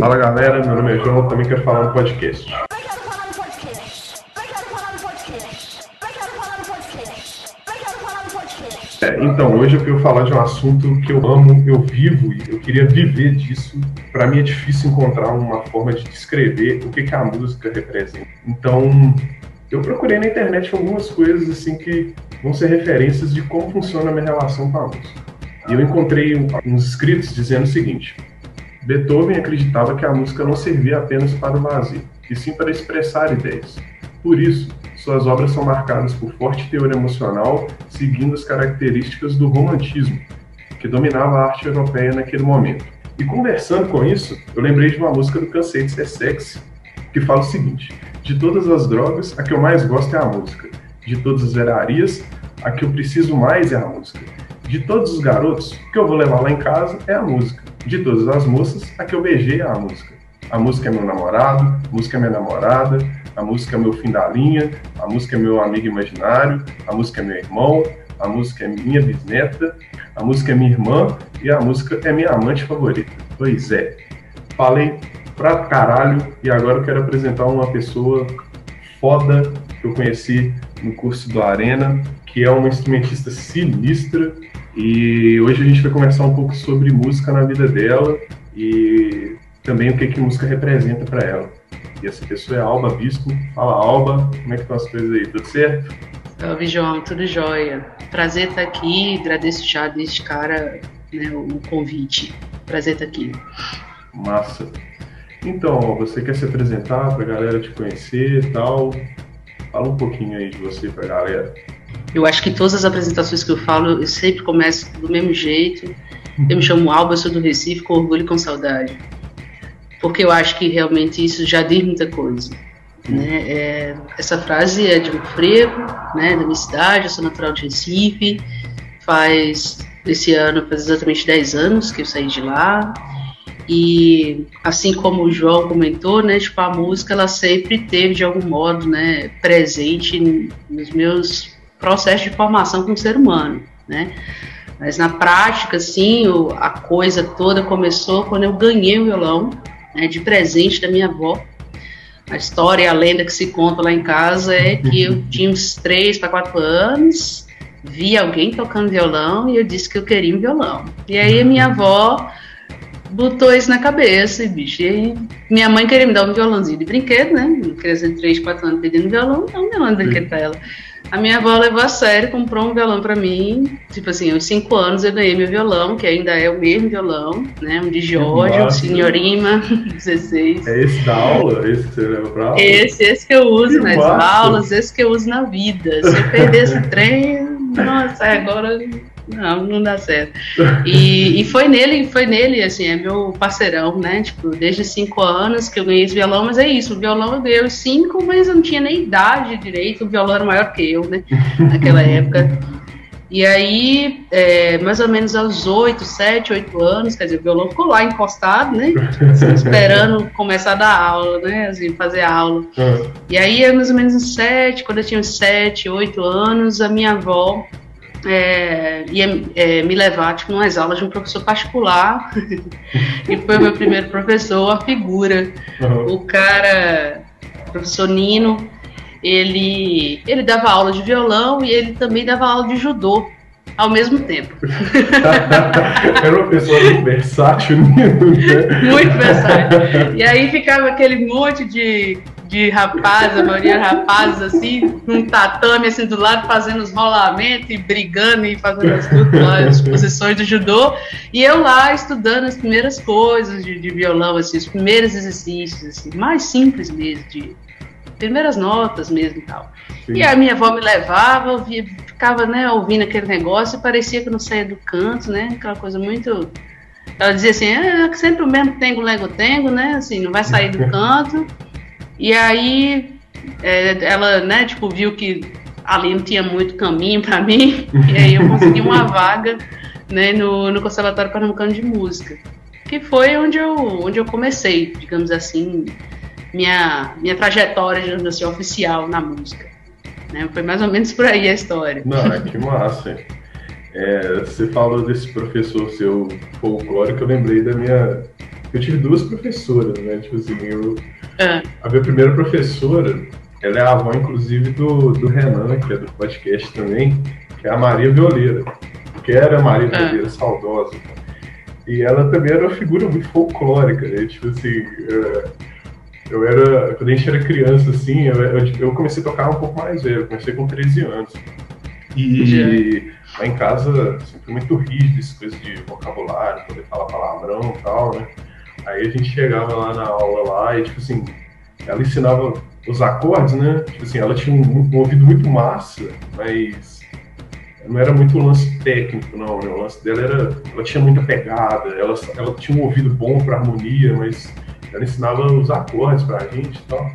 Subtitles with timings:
[0.00, 2.50] Fala galera, meu nome é João, também quero falar no podcast.
[9.02, 12.42] É, então, hoje eu quero falar de um assunto que eu amo, eu vivo e
[12.48, 13.78] eu queria viver disso.
[14.10, 18.26] Para mim é difícil encontrar uma forma de descrever o que, que a música representa.
[18.48, 19.14] Então,
[19.70, 24.14] eu procurei na internet algumas coisas assim que vão ser referências de como funciona a
[24.14, 25.20] minha relação com a música.
[25.68, 28.16] E eu encontrei uns escritos dizendo o seguinte:
[28.90, 33.32] Beethoven acreditava que a música não servia apenas para o vazio, e sim para expressar
[33.32, 33.76] ideias.
[34.20, 40.18] Por isso, suas obras são marcadas por forte teor emocional, seguindo as características do romantismo,
[40.80, 42.84] que dominava a arte europeia naquele momento.
[43.16, 46.58] E conversando com isso, eu lembrei de uma música do Cansei de Ser Sexy,
[47.12, 50.24] que fala o seguinte: De todas as drogas, a que eu mais gosto é a
[50.24, 50.68] música.
[51.06, 52.24] De todas as verarias,
[52.60, 54.18] a que eu preciso mais é a música.
[54.64, 57.69] De todos os garotos, o que eu vou levar lá em casa é a música.
[57.86, 60.14] De todas as moças, a que eu beijei é a música.
[60.50, 62.98] A música é meu namorado, a música é minha namorada,
[63.36, 67.20] a música é meu fim da linha, a música é meu amigo imaginário, a música
[67.20, 67.82] é meu irmão,
[68.18, 69.76] a música é minha bisneta,
[70.14, 73.10] a música é minha irmã e a música é minha amante favorita.
[73.38, 73.96] Pois é,
[74.56, 74.98] falei
[75.36, 78.26] pra caralho e agora eu quero apresentar uma pessoa
[79.00, 84.34] foda que eu conheci no curso do Arena, que é uma instrumentista sinistra
[84.76, 88.16] e hoje a gente vai conversar um pouco sobre música na vida dela
[88.56, 91.52] e também o que, que música representa para ela.
[92.02, 93.30] E essa pessoa é Alba Bispo.
[93.54, 95.26] Fala, Alba, como é que estão as coisas aí?
[95.26, 95.94] Tudo certo?
[96.38, 97.84] Salve, João, tudo jóia.
[98.10, 100.80] Prazer estar aqui, agradeço já desde cara
[101.12, 102.34] né, o convite.
[102.64, 103.32] Prazer estar aqui.
[104.14, 104.70] Massa.
[105.44, 108.90] Então, você quer se apresentar para a galera te conhecer e tal?
[109.70, 111.54] Fala um pouquinho aí de você para a galera.
[112.14, 115.94] Eu acho que todas as apresentações que eu falo, eu sempre começo do mesmo jeito.
[116.48, 118.96] Eu me chamo Alba, sou do Recife, com orgulho e com saudade
[120.00, 122.50] porque eu acho que realmente isso já diz muita coisa.
[123.08, 123.44] Né?
[123.46, 125.78] É, essa frase é de um frevo,
[126.14, 128.40] né, da minha cidade, eu sou natural de Recife,
[129.00, 132.92] faz, esse ano faz exatamente 10 anos que eu saí de lá,
[133.68, 138.46] e assim como o João comentou, né, tipo, a música ela sempre teve de algum
[138.46, 144.12] modo, né, presente nos meus processos de formação como ser humano, né,
[144.80, 146.24] mas na prática, assim,
[146.56, 149.50] a coisa toda começou quando eu ganhei o violão,
[149.94, 151.38] né, de presente da minha avó.
[152.30, 155.50] A história e a lenda que se conta lá em casa é que eu tinha
[155.50, 157.46] uns 3 para 4 anos,
[157.84, 160.86] vi alguém tocando violão e eu disse que eu queria um violão.
[161.06, 162.30] E aí a minha avó
[163.10, 164.82] botou isso na cabeça, e bicho.
[164.82, 165.14] E
[165.50, 167.44] minha mãe queria me dar um violãozinho de brinquedo, né?
[167.44, 170.54] Uma criança de 3, 4 anos pedindo violão, um violão de brinquedo pra ela.
[171.10, 173.78] A minha avó levou a sério, comprou um violão para mim.
[173.90, 177.44] Tipo assim, aos 5 anos eu ganhei meu violão, que ainda é o mesmo violão,
[177.60, 177.80] né?
[177.80, 179.60] Um de Giorgio, um Senhorima,
[179.92, 180.66] 16.
[180.66, 181.68] É esse da aula?
[181.68, 182.60] Esse que você leva pra aula?
[182.60, 184.38] Esse, esse que eu uso que nas massa.
[184.38, 186.00] aulas, esse que eu uso na vida.
[186.02, 187.42] Se eu perder esse trem,
[187.74, 188.78] nossa, agora
[189.34, 190.32] não, não dá certo.
[190.84, 194.22] E, e foi nele, foi nele, assim, é meu parceirão, né?
[194.22, 197.40] Tipo, desde cinco anos que eu ganhei esse violão, mas é isso, o violão eu
[197.40, 201.04] ganhei cinco, mas eu não tinha nem idade direito, o violão era maior que eu,
[201.08, 201.22] né?
[201.58, 202.58] Naquela época.
[203.30, 207.68] E aí, é, mais ou menos aos oito, sete, oito anos, quer dizer, o violão
[207.68, 208.92] ficou lá encostado, né?
[209.30, 211.68] Assim, esperando começar a dar aula, né?
[211.68, 212.62] Assim, fazer aula.
[212.76, 213.10] Uhum.
[213.28, 216.88] E aí, mais ou menos uns sete, quando eu tinha uns sete, oito anos, a
[216.88, 217.64] minha avó
[218.26, 222.30] é, ia é, me levar tipo, umas aulas de um professor particular
[223.28, 225.52] e foi o meu primeiro professor, a figura.
[225.80, 226.14] Uhum.
[226.14, 227.22] O cara,
[227.72, 228.68] professor Nino,
[229.22, 233.30] ele, ele dava aula de violão e ele também dava aula de judô
[233.76, 234.54] ao mesmo tempo.
[236.22, 238.08] Era uma pessoa muito versátil, né?
[238.90, 239.80] Muito versátil.
[240.16, 242.18] E aí ficava aquele monte de
[242.50, 247.78] de rapaz, a maioria rapazes, assim, num tatame, assim, do lado, fazendo os rolamentos e
[247.78, 249.08] brigando e fazendo as,
[249.68, 250.92] as posições do judô.
[251.32, 256.10] E eu lá estudando as primeiras coisas de, de violão, assim, os primeiros exercícios, assim,
[256.18, 257.56] mais simples mesmo, de
[258.18, 259.72] primeiras notas mesmo e tal.
[260.06, 260.14] Sim.
[260.14, 264.28] E a minha avó me levava, ouvia, ficava, né, ouvindo aquele negócio e parecia que
[264.28, 266.50] não saía do canto, né, aquela coisa muito...
[267.16, 270.70] Ela dizia assim, é sempre o mesmo tengo, lego, tengo, né, assim, não vai sair
[270.70, 271.46] do canto.
[272.20, 273.14] E aí
[273.62, 275.40] é, ela, né, tipo, viu que
[275.82, 279.56] ali não tinha muito caminho para mim, e aí eu consegui uma vaga
[280.12, 282.36] né, no, no Conservatório Pernambucano de Música,
[282.86, 285.86] que foi onde eu, onde eu comecei, digamos assim,
[286.52, 289.66] minha, minha trajetória, digamos assim, oficial na música.
[290.30, 290.46] Né?
[290.52, 292.02] Foi mais ou menos por aí a história.
[292.04, 293.16] Não, que massa.
[293.94, 296.28] É, você falou desse professor seu
[296.60, 298.22] folclórico, eu lembrei da minha
[298.72, 300.18] eu tive duas professoras, né?
[300.18, 300.96] Tipo assim, eu,
[301.40, 301.62] é.
[301.82, 303.18] a minha primeira professora,
[303.62, 307.22] ela é a avó, inclusive, do, do Renan, que é do podcast também,
[307.58, 308.64] que é a Maria Violeira,
[309.24, 309.98] que era a Maria é.
[309.98, 310.96] Violeira saudosa.
[311.86, 314.26] E ela também era uma figura muito folclórica, né?
[314.26, 315.48] Tipo assim, é,
[316.30, 319.80] eu era, quando a gente era criança, assim, eu, eu comecei a tocar um pouco
[319.80, 321.32] mais velho, comecei com 13 anos.
[322.16, 327.82] E lá em casa sempre muito rígido, essas coisas de vocabulário, poder falar palavrão e
[327.82, 328.28] tal, né?
[328.86, 331.24] Aí a gente chegava lá na aula lá e, tipo assim,
[331.86, 332.54] ela ensinava
[332.88, 333.80] os acordes, né?
[333.86, 336.02] Tipo assim, ela tinha um, um ouvido muito massa,
[336.36, 337.00] mas
[337.86, 339.60] não era muito lance técnico, não.
[339.60, 339.68] Né?
[339.68, 340.62] O lance dela era.
[340.72, 344.52] Ela tinha muita pegada, ela, ela tinha um ouvido bom para harmonia, mas
[344.92, 347.10] ela ensinava os acordes pra gente e tal.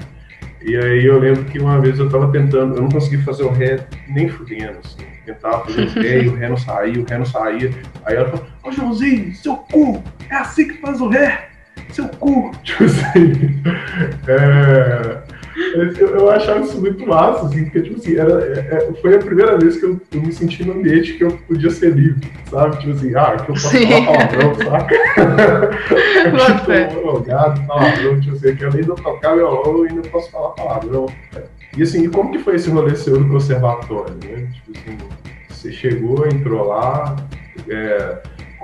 [0.62, 3.52] E aí eu lembro que uma vez eu tava tentando, eu não consegui fazer o
[3.52, 5.06] ré nem fudendo, assim.
[5.26, 7.72] Tentava fazer o ré e o ré não saía, o ré não saía.
[8.04, 11.50] Aí ela falou, ô Joãozinho, seu cu, é assim que faz o ré,
[11.92, 12.52] seu cu.
[12.64, 13.62] Tipo assim,
[14.28, 15.18] é,
[15.98, 19.20] eu, eu, achava isso muito massa, assim, porque, tipo assim, era, é, é, foi a
[19.20, 22.78] primeira vez que eu, eu, me senti no ambiente que eu podia ser livre, sabe?
[22.80, 23.88] Tipo assim, ah, que eu posso Sim.
[23.88, 24.96] falar palavrão, saca?
[26.26, 30.30] eu tipo, logado, palavrão, tipo assim, que além de eu tocar violão, eu ainda posso
[30.30, 31.06] falar palavrão.
[31.78, 34.48] E assim, e como que foi esse rolê seu no conservatório, né?
[34.54, 34.98] Tipo assim,
[35.50, 37.16] você chegou, entrou lá,
[37.70, 38.18] é,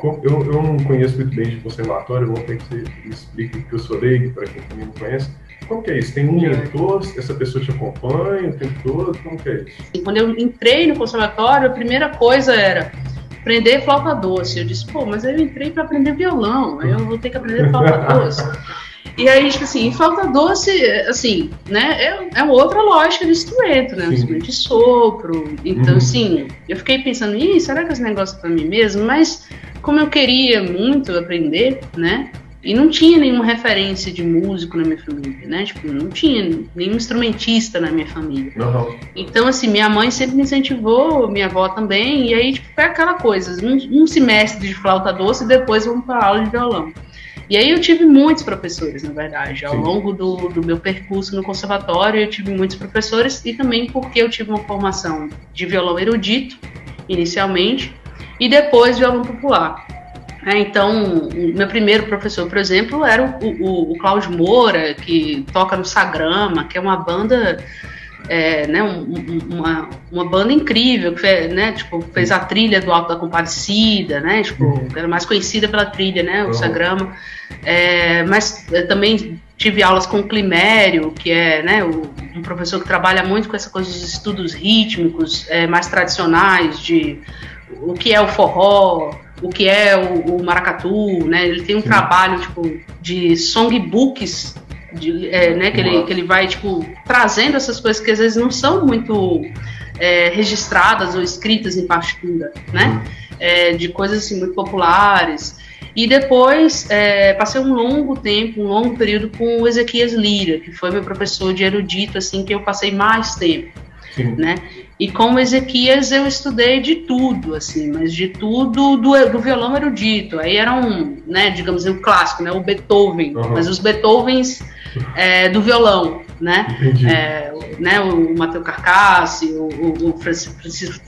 [0.07, 3.79] eu, eu não conheço muito bem de conservatório, vou ter que você explique, porque eu
[3.79, 5.29] sou leigo, para quem também não conhece.
[5.67, 6.13] Como que é isso?
[6.13, 9.17] Tem um mentor, essa pessoa te acompanha o tempo todo?
[9.19, 10.03] Como que é isso?
[10.03, 12.91] Quando eu entrei no conservatório, a primeira coisa era
[13.39, 14.59] aprender flauta doce.
[14.59, 17.69] Eu disse, pô, mas eu entrei para aprender violão, aí eu vou ter que aprender
[17.69, 18.43] flauta doce.
[19.17, 20.71] E aí, tipo assim, flauta doce,
[21.07, 24.07] assim, né, é, é uma outra lógica de instrumento, né?
[24.07, 25.55] Um instrumento de sopro.
[25.65, 25.97] Então, uhum.
[25.97, 29.03] assim, eu fiquei pensando, ih, será que esse negócio é pra mim mesmo?
[29.03, 29.47] Mas,
[29.81, 32.31] como eu queria muito aprender, né?
[32.63, 35.63] E não tinha nenhuma referência de músico na minha família, né?
[35.65, 38.53] Tipo, não tinha nenhum instrumentista na minha família.
[38.55, 38.95] Uhum.
[39.15, 43.15] Então, assim, minha mãe sempre me incentivou, minha avó também, e aí, tipo, foi aquela
[43.15, 46.93] coisa, um, um semestre de flauta doce e depois vamos para aula de violão.
[47.49, 49.65] E aí eu tive muitos professores, na verdade.
[49.65, 49.81] Ao Sim.
[49.81, 54.29] longo do, do meu percurso no conservatório, eu tive muitos professores e também porque eu
[54.29, 56.57] tive uma formação de violão erudito,
[57.09, 57.93] inicialmente,
[58.39, 59.85] e depois violão popular.
[60.45, 65.77] É, então, meu primeiro professor, por exemplo, era o, o, o Cláudio Moura, que toca
[65.77, 67.63] no Sagrama, que é uma banda,
[68.27, 72.91] é, né, um, uma, uma banda incrível, que fez, né, tipo, fez a trilha do
[72.91, 74.87] Alto da Compadecida, né, tipo, uhum.
[74.95, 76.53] era mais conhecida pela trilha, né, o uhum.
[76.53, 77.15] Sagrama.
[77.63, 82.87] É, mas também tive aulas com o Climério, que é né, o, um professor que
[82.87, 87.19] trabalha muito com essa coisa dos estudos rítmicos é, mais tradicionais, de
[87.81, 91.47] o que é o forró, o que é o, o maracatu, né?
[91.47, 91.87] Ele tem um Sim.
[91.87, 94.55] trabalho tipo de songbooks,
[94.93, 95.71] de, é, né?
[95.71, 99.41] Que ele, que ele vai tipo trazendo essas coisas que às vezes não são muito
[99.99, 102.87] é, registradas ou escritas em partitura, né?
[102.87, 103.01] Uhum.
[103.39, 105.59] É, de coisas assim muito populares.
[105.95, 110.71] E depois é, passei um longo tempo, um longo período com o Ezequias Lira, que
[110.71, 113.77] foi meu professor de erudito, assim, que eu passei mais tempo.
[114.15, 114.35] Sim.
[114.35, 114.55] Né?
[114.99, 119.75] E com o Ezequias eu estudei de tudo, assim, mas de tudo do, do violão
[119.75, 120.39] erudito.
[120.39, 123.49] Aí era um, né, digamos, o um clássico, né, o Beethoven, uhum.
[123.49, 124.61] mas os Beethovens
[125.15, 126.65] é, do violão, né?
[127.09, 130.99] É, né o Matheus Carcassi, o, o, Francisco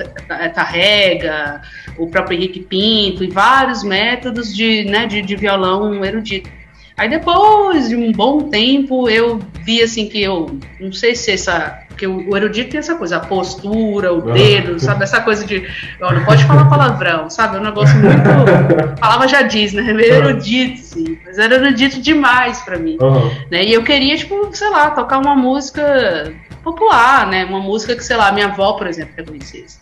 [0.53, 1.61] Tarrega,
[1.97, 6.49] o próprio Henrique Pinto, e vários métodos de, né, de, de violão erudito.
[6.97, 11.83] Aí depois de um bom tempo eu vi assim que eu não sei se essa
[11.93, 15.03] porque o, erudito tem essa coisa, a postura, o dedo, sabe?
[15.03, 15.63] Essa coisa de.
[16.01, 17.55] Ó, não pode falar palavrão, sabe?
[17.57, 18.97] É um negócio muito.
[18.99, 19.93] Palavra já diz, né?
[19.93, 21.19] Meio erudito, sim.
[21.23, 22.97] Mas era erudito demais para mim.
[22.99, 23.31] Uhum.
[23.51, 23.65] Né?
[23.65, 26.33] E eu queria, tipo, sei lá, tocar uma música
[26.63, 27.45] popular, né?
[27.45, 29.81] Uma música que, sei lá, minha avó, por exemplo, reconhecesse.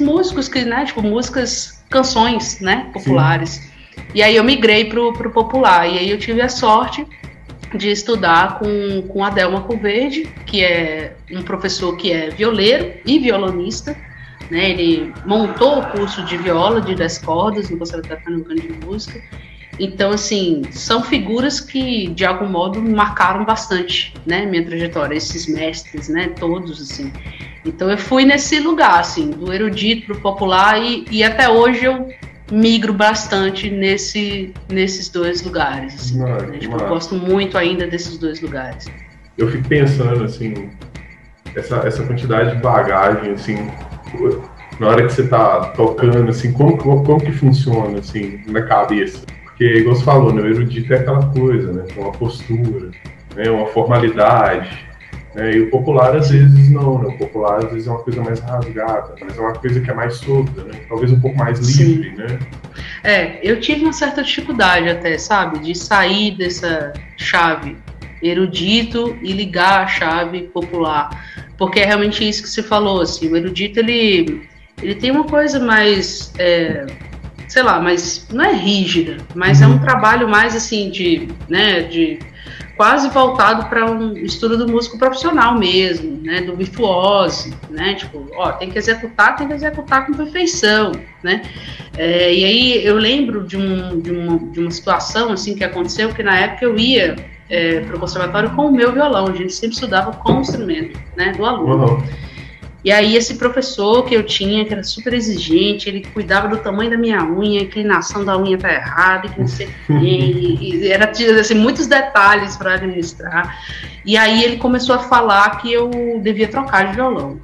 [0.00, 3.50] músicos que, né, tipo, músicas, canções, né, populares.
[3.50, 3.70] Sim.
[4.14, 7.06] E aí eu migrei pro, pro popular, e aí eu tive a sorte
[7.74, 13.96] de estudar com, com Adelma Coverde, que é um professor que é violeiro e violonista,
[14.50, 19.20] né, ele montou o curso de viola de 10 cordas no Conservatório Pernambucano de Música,
[19.78, 26.08] Então, assim, são figuras que, de algum modo, marcaram bastante, né, minha trajetória, esses mestres,
[26.08, 27.12] né, todos, assim.
[27.64, 32.08] Então, eu fui nesse lugar, assim, do erudito pro popular e, e até hoje eu
[32.52, 36.58] migro bastante nesse, nesses dois lugares, assim, né?
[36.58, 38.86] tipo, eu gosto muito ainda desses dois lugares.
[39.36, 40.70] Eu fico pensando, assim,
[41.56, 43.70] essa, essa quantidade de bagagem, assim,
[44.78, 49.24] na hora que você tá tocando, assim, como, como que funciona, assim, na cabeça?
[49.54, 51.84] Porque, igual você falou, né, o erudito é aquela coisa, né?
[51.96, 52.90] Uma postura,
[53.36, 54.84] né, uma formalidade.
[55.32, 57.14] Né, e o popular, às vezes, não, né?
[57.14, 59.94] O popular, às vezes, é uma coisa mais rasgada, mas é uma coisa que é
[59.94, 60.80] mais solta, né?
[60.88, 62.16] Talvez um pouco mais livre, Sim.
[62.16, 62.38] né?
[63.04, 65.60] É, eu tive uma certa dificuldade até, sabe?
[65.60, 67.76] De sair dessa chave
[68.20, 71.10] erudito e ligar a chave popular.
[71.56, 74.48] Porque é realmente isso que você falou, assim, o erudito, ele,
[74.82, 76.32] ele tem uma coisa mais...
[76.38, 76.86] É,
[77.54, 79.64] sei lá, mas não é rígida, mas uhum.
[79.64, 79.78] é um uhum.
[79.78, 82.18] trabalho mais assim de, né, de
[82.76, 88.50] quase voltado para um estudo do músico profissional mesmo, né, do virtuose, né, tipo, ó,
[88.50, 90.90] tem que executar, tem que executar com perfeição,
[91.22, 91.42] né,
[91.96, 96.08] é, e aí eu lembro de, um, de, uma, de uma situação, assim, que aconteceu,
[96.12, 97.14] que na época eu ia
[97.48, 100.98] é, para o conservatório com o meu violão, a gente sempre estudava com o instrumento,
[101.16, 101.86] né, do aluno.
[101.86, 102.23] Uhum.
[102.84, 106.90] E aí esse professor que eu tinha, que era super exigente, ele cuidava do tamanho
[106.90, 111.10] da minha unha, a inclinação da unha tá errada, que não sei e, e era
[111.40, 113.58] assim, muitos detalhes para administrar.
[114.04, 117.40] E aí ele começou a falar que eu devia trocar de violão.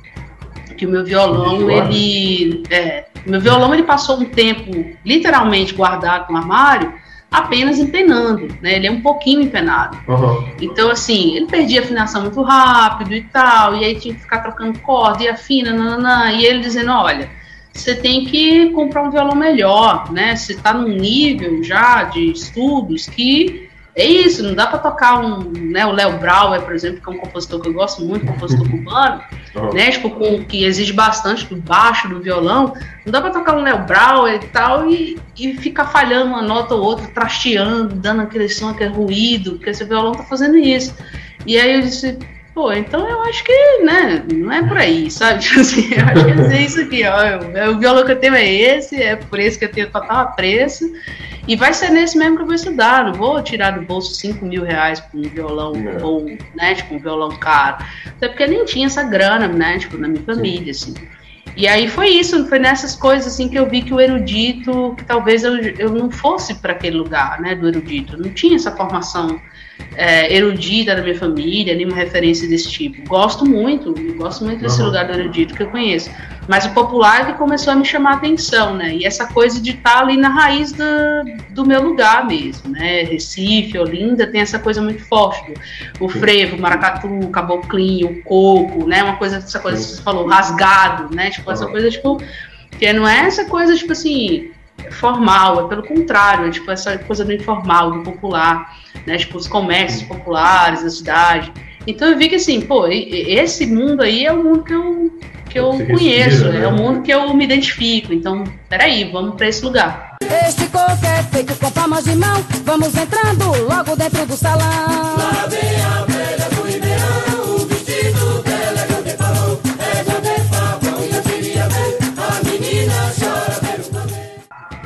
[0.77, 2.63] Que o meu violão, ele.
[2.71, 4.71] É, meu violão ele passou um tempo
[5.05, 6.93] literalmente guardado no armário
[7.31, 8.75] apenas empenando, né?
[8.75, 9.97] Ele é um pouquinho empenado.
[10.09, 10.49] Uhum.
[10.61, 14.79] Então, assim, ele perdia afinação muito rápido e tal, e aí tinha que ficar trocando
[14.81, 17.31] corda e afina, nananã, e ele dizendo, olha,
[17.73, 20.35] você tem que comprar um violão melhor, né?
[20.35, 23.70] Você está num nível já de estudos que
[24.01, 27.13] é isso, não dá para tocar um, né, o Léo Brauer, por exemplo, que é
[27.13, 29.21] um compositor que eu gosto muito, compositor cubano,
[29.75, 33.63] né, tipo, com, que exige bastante do baixo, do violão, não dá para tocar um
[33.63, 38.49] Léo Brauer e tal e, e ficar falhando uma nota ou outra, trasteando, dando aquele
[38.49, 40.95] som, aquele ruído, porque esse violão tá fazendo isso.
[41.47, 42.19] E aí eu disse,
[42.55, 45.39] pô, então eu acho que, né, não é por aí, sabe?
[45.39, 49.01] Assim, eu acho que é isso aqui, ó, o violão que eu tenho é esse,
[49.01, 50.85] é por isso que eu tenho total apreço,
[51.47, 54.45] e vai ser nesse mesmo que eu vou estudar, não vou tirar do bolso 5
[54.45, 56.03] mil reais por um violão é.
[56.03, 60.09] ou, né, tipo, um violão caro, até porque nem tinha essa grana, né, tipo, na
[60.09, 60.93] minha família, Sim.
[60.93, 61.09] assim.
[61.57, 65.05] E aí foi isso, foi nessas coisas assim que eu vi que o erudito, que
[65.05, 69.41] talvez eu, eu não fosse para aquele lugar, né, do erudito, não tinha essa formação
[69.97, 73.09] é, erudita da minha família, nenhuma referência desse tipo.
[73.09, 74.87] Gosto muito, gosto muito desse uhum.
[74.87, 76.11] lugar do erudito que eu conheço.
[76.49, 78.95] Mas o popular é que começou a me chamar a atenção, né?
[78.95, 80.85] E essa coisa de estar tá ali na raiz do,
[81.51, 83.03] do meu lugar mesmo, né?
[83.05, 85.55] Recife, Olinda, tem essa coisa muito forte.
[86.01, 89.03] O frevo, o maracatu, o caboclinho, o coco, né?
[89.03, 91.31] Uma coisa, essa coisa que você falou, rasgado, né?
[91.31, 92.21] Tipo, essa coisa, tipo,
[92.79, 94.51] que não é essa coisa, tipo assim,
[94.91, 99.17] formal, é pelo contrário, é tipo essa coisa do informal, do popular, né?
[99.17, 101.53] Tipo, os comércios populares da cidade.
[101.87, 105.59] Então eu vi que assim, pô, esse mundo aí é o mundo que eu, que
[105.59, 106.65] eu conheço, respira, né?
[106.65, 108.13] é o mundo que eu me identifico.
[108.13, 110.17] Então, peraí, vamos para esse lugar.
[110.23, 115.17] Este coco é feito com palmas de mão, vamos entrando logo dentro do salão.
[115.17, 116.60] Lá vem a velha